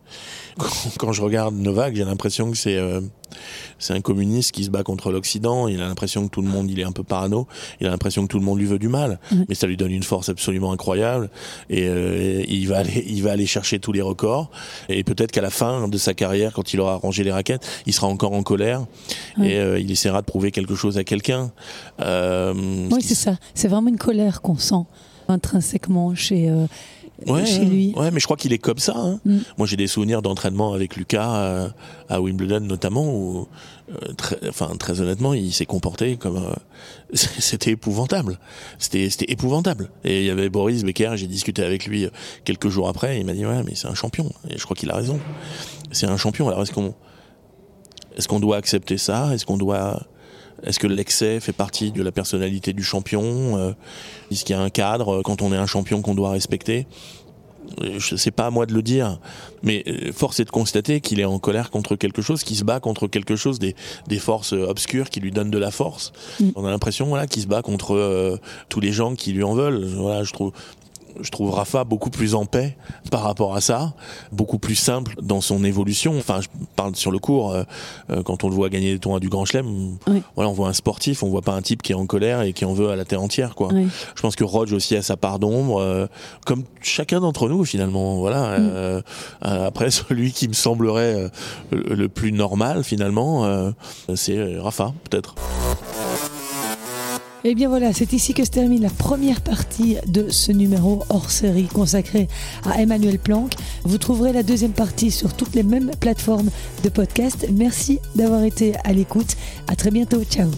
Quand, 0.97 1.13
je 1.13 1.21
regarde 1.21 1.55
Novak, 1.55 1.95
j'ai 1.95 2.03
l'impression 2.03 2.51
que 2.51 2.57
c'est 2.57 2.75
euh, 2.75 2.99
c'est 3.79 3.93
un 3.93 4.01
communiste 4.01 4.51
qui 4.51 4.63
se 4.63 4.69
bat 4.69 4.83
contre 4.83 5.11
l'Occident. 5.11 5.67
Il 5.67 5.81
a 5.81 5.87
l'impression 5.87 6.27
que 6.27 6.31
tout 6.31 6.41
le 6.41 6.49
monde, 6.49 6.69
il 6.69 6.79
est 6.79 6.83
un 6.83 6.91
peu 6.91 7.03
parano. 7.03 7.47
Il 7.79 7.87
a 7.87 7.89
l'impression 7.89 8.23
que 8.23 8.27
tout 8.27 8.39
le 8.39 8.45
monde 8.45 8.59
lui 8.59 8.65
veut 8.65 8.79
du 8.79 8.89
mal. 8.89 9.19
Mais 9.47 9.55
ça 9.55 9.67
lui 9.67 9.77
donne 9.77 9.91
une 9.91 10.03
force 10.03 10.29
absolument 10.29 10.71
incroyable. 10.71 11.29
Et 11.69 11.87
euh, 11.87 12.43
il 12.47 12.67
va 12.67 12.79
aller, 12.79 13.05
il 13.07 13.23
va 13.23 13.31
aller 13.31 13.45
chercher 13.45 13.79
tous 13.79 13.91
les 13.91 14.01
records. 14.01 14.51
Et 14.89 15.03
peut-être 15.03 15.31
qu'à 15.31 15.41
la 15.41 15.49
fin 15.49 15.87
de 15.87 15.97
sa 15.97 16.13
carrière, 16.13 16.53
quand 16.53 16.73
il 16.73 16.79
aura 16.79 16.95
rangé 16.95 17.23
les 17.23 17.31
raquettes, 17.31 17.65
il 17.85 17.93
sera 17.93 18.07
encore 18.07 18.33
en 18.33 18.43
colère 18.43 18.85
et 19.41 19.57
euh, 19.57 19.79
il 19.79 19.91
essaiera 19.91 20.21
de 20.21 20.25
prouver 20.25 20.51
quelque 20.51 20.75
chose 20.75 20.97
à 20.97 21.03
quelqu'un. 21.03 21.51
Euh, 22.01 22.53
Oui, 22.91 23.01
c'est 23.01 23.15
ça. 23.15 23.37
C'est 23.53 23.67
vraiment 23.67 23.89
une 23.89 23.97
colère 23.97 24.41
qu'on 24.41 24.57
sent 24.57 24.85
intrinsèquement 25.27 26.13
chez, 26.15 26.49
euh, 26.49 26.65
Ouais, 27.27 27.45
chez 27.45 27.65
lui. 27.65 27.93
ouais, 27.95 28.11
mais 28.11 28.19
je 28.19 28.25
crois 28.25 28.37
qu'il 28.37 28.53
est 28.53 28.57
comme 28.57 28.77
ça. 28.79 28.93
hein. 28.95 29.19
Mm. 29.25 29.37
Moi, 29.57 29.67
j'ai 29.67 29.77
des 29.77 29.87
souvenirs 29.87 30.21
d'entraînement 30.21 30.73
avec 30.73 30.95
Lucas 30.95 31.35
euh, 31.35 31.69
à 32.09 32.21
Wimbledon 32.21 32.61
notamment, 32.61 33.13
où, 33.13 33.47
euh, 33.91 34.13
très, 34.17 34.37
enfin, 34.49 34.75
très 34.77 35.01
honnêtement, 35.01 35.33
il 35.33 35.53
s'est 35.53 35.65
comporté 35.65 36.17
comme 36.17 36.37
euh, 36.37 36.53
c'était 37.13 37.71
épouvantable. 37.71 38.39
C'était, 38.79 39.09
c'était 39.09 39.31
épouvantable. 39.31 39.91
Et 40.03 40.21
il 40.21 40.25
y 40.25 40.29
avait 40.29 40.49
Boris 40.49 40.83
Becker. 40.83 41.11
J'ai 41.15 41.27
discuté 41.27 41.63
avec 41.63 41.85
lui 41.85 42.05
euh, 42.05 42.09
quelques 42.45 42.69
jours 42.69 42.87
après. 42.89 43.17
Et 43.17 43.19
il 43.19 43.25
m'a 43.25 43.33
dit 43.33 43.45
ouais, 43.45 43.63
mais 43.63 43.75
c'est 43.75 43.87
un 43.87 43.95
champion. 43.95 44.31
Et 44.49 44.57
je 44.57 44.63
crois 44.63 44.75
qu'il 44.75 44.89
a 44.89 44.95
raison. 44.95 45.19
C'est 45.91 46.07
un 46.07 46.17
champion. 46.17 46.47
Alors 46.47 46.61
est-ce 46.63 46.71
qu'on, 46.71 46.93
est-ce 48.17 48.27
qu'on 48.27 48.39
doit 48.39 48.57
accepter 48.57 48.97
ça? 48.97 49.33
Est-ce 49.33 49.45
qu'on 49.45 49.57
doit 49.57 50.01
est-ce 50.63 50.79
que 50.79 50.87
l'excès 50.87 51.39
fait 51.39 51.53
partie 51.53 51.91
de 51.91 52.03
la 52.03 52.11
personnalité 52.11 52.73
du 52.73 52.83
champion 52.83 53.57
Euh, 53.57 53.73
Est-ce 54.31 54.45
qu'il 54.45 54.55
y 54.55 54.59
a 54.59 54.61
un 54.61 54.69
cadre 54.69 55.19
euh, 55.19 55.21
quand 55.21 55.41
on 55.41 55.53
est 55.53 55.57
un 55.57 55.65
champion 55.65 56.01
qu'on 56.01 56.15
doit 56.15 56.31
respecter? 56.31 56.87
Euh, 57.81 57.99
je 57.99 58.15
sais 58.15 58.31
pas 58.31 58.47
à 58.47 58.49
moi 58.49 58.65
de 58.65 58.73
le 58.73 58.81
dire, 58.81 59.19
mais 59.63 59.83
force 60.11 60.39
est 60.39 60.45
de 60.45 60.49
constater 60.49 60.99
qu'il 60.99 61.19
est 61.19 61.25
en 61.25 61.39
colère 61.39 61.69
contre 61.69 61.95
quelque 61.95 62.21
chose, 62.21 62.43
qu'il 62.43 62.57
se 62.57 62.63
bat 62.63 62.79
contre 62.79 63.07
quelque 63.07 63.35
chose, 63.35 63.59
des, 63.59 63.75
des 64.07 64.19
forces 64.19 64.53
obscures 64.53 65.09
qui 65.09 65.19
lui 65.19 65.31
donnent 65.31 65.51
de 65.51 65.57
la 65.57 65.71
force. 65.71 66.11
Mm. 66.39 66.49
On 66.55 66.65
a 66.65 66.69
l'impression 66.69 67.05
voilà 67.07 67.27
qu'il 67.27 67.41
se 67.41 67.47
bat 67.47 67.61
contre 67.61 67.95
euh, 67.95 68.37
tous 68.69 68.79
les 68.79 68.91
gens 68.91 69.15
qui 69.15 69.31
lui 69.31 69.43
en 69.43 69.53
veulent. 69.53 69.85
Voilà, 69.85 70.23
je 70.23 70.33
trouve. 70.33 70.51
Je 71.19 71.29
trouve 71.29 71.51
Rafa 71.53 71.83
beaucoup 71.83 72.09
plus 72.09 72.35
en 72.35 72.45
paix 72.45 72.77
par 73.11 73.23
rapport 73.23 73.55
à 73.55 73.61
ça, 73.61 73.93
beaucoup 74.31 74.59
plus 74.59 74.75
simple 74.75 75.15
dans 75.21 75.41
son 75.41 75.63
évolution. 75.63 76.17
Enfin, 76.17 76.41
je 76.41 76.47
parle 76.75 76.95
sur 76.95 77.11
le 77.11 77.19
cours, 77.19 77.51
euh, 77.51 77.63
euh, 78.09 78.23
quand 78.23 78.43
on 78.43 78.49
le 78.49 78.55
voit 78.55 78.69
gagner 78.69 78.93
des 78.93 78.99
tournois 78.99 79.19
du 79.19 79.29
Grand 79.29 79.45
Chelem, 79.45 79.97
Oui. 80.07 80.23
voilà, 80.35 80.49
on 80.49 80.53
voit 80.53 80.69
un 80.69 80.73
sportif, 80.73 81.23
on 81.23 81.29
voit 81.29 81.41
pas 81.41 81.53
un 81.53 81.61
type 81.61 81.81
qui 81.81 81.91
est 81.91 81.95
en 81.95 82.05
colère 82.05 82.41
et 82.41 82.53
qui 82.53 82.65
en 82.65 82.73
veut 82.73 82.89
à 82.89 82.95
la 82.95 83.05
terre 83.05 83.21
entière, 83.21 83.55
quoi. 83.55 83.69
Oui. 83.73 83.87
Je 84.15 84.21
pense 84.21 84.35
que 84.35 84.43
Rodge 84.43 84.73
aussi 84.73 84.95
a 84.95 85.01
sa 85.01 85.17
part 85.17 85.39
d'ombre, 85.39 85.81
euh, 85.81 86.07
comme 86.45 86.63
chacun 86.81 87.19
d'entre 87.19 87.49
nous 87.49 87.65
finalement. 87.65 88.17
Voilà. 88.17 88.59
Mm. 88.59 88.69
Euh, 88.71 89.01
après, 89.41 89.91
celui 89.91 90.31
qui 90.31 90.47
me 90.47 90.53
semblerait 90.53 91.29
le, 91.71 92.07
plus 92.07 92.31
normal 92.31 92.83
finalement, 92.83 93.71
c'est 94.15 94.57
Rafa, 94.57 94.93
peut-être. 95.09 95.35
Et 97.43 97.51
Eh 97.51 97.55
bien 97.55 97.69
voilà, 97.69 97.91
c'est 97.91 98.13
ici 98.13 98.35
que 98.35 98.45
se 98.45 98.51
termine 98.51 98.83
la 98.83 98.89
première 98.91 99.41
partie 99.41 99.97
de 100.05 100.29
ce 100.29 100.51
numéro 100.51 101.03
hors 101.09 101.31
série 101.31 101.65
consacré 101.65 102.27
à 102.65 102.79
Emmanuel 102.79 103.17
Planck. 103.17 103.53
Vous 103.83 103.97
trouverez 103.97 104.31
la 104.31 104.43
deuxième 104.43 104.73
partie 104.73 105.09
sur 105.09 105.33
toutes 105.33 105.55
les 105.55 105.63
mêmes 105.63 105.89
plateformes 105.99 106.51
de 106.83 106.89
podcast. 106.89 107.47
Merci 107.51 107.99
d'avoir 108.13 108.43
été 108.43 108.73
à 108.83 108.93
l'écoute. 108.93 109.37
À 109.67 109.75
très 109.75 109.89
bientôt. 109.89 110.23
Ciao. 110.23 110.51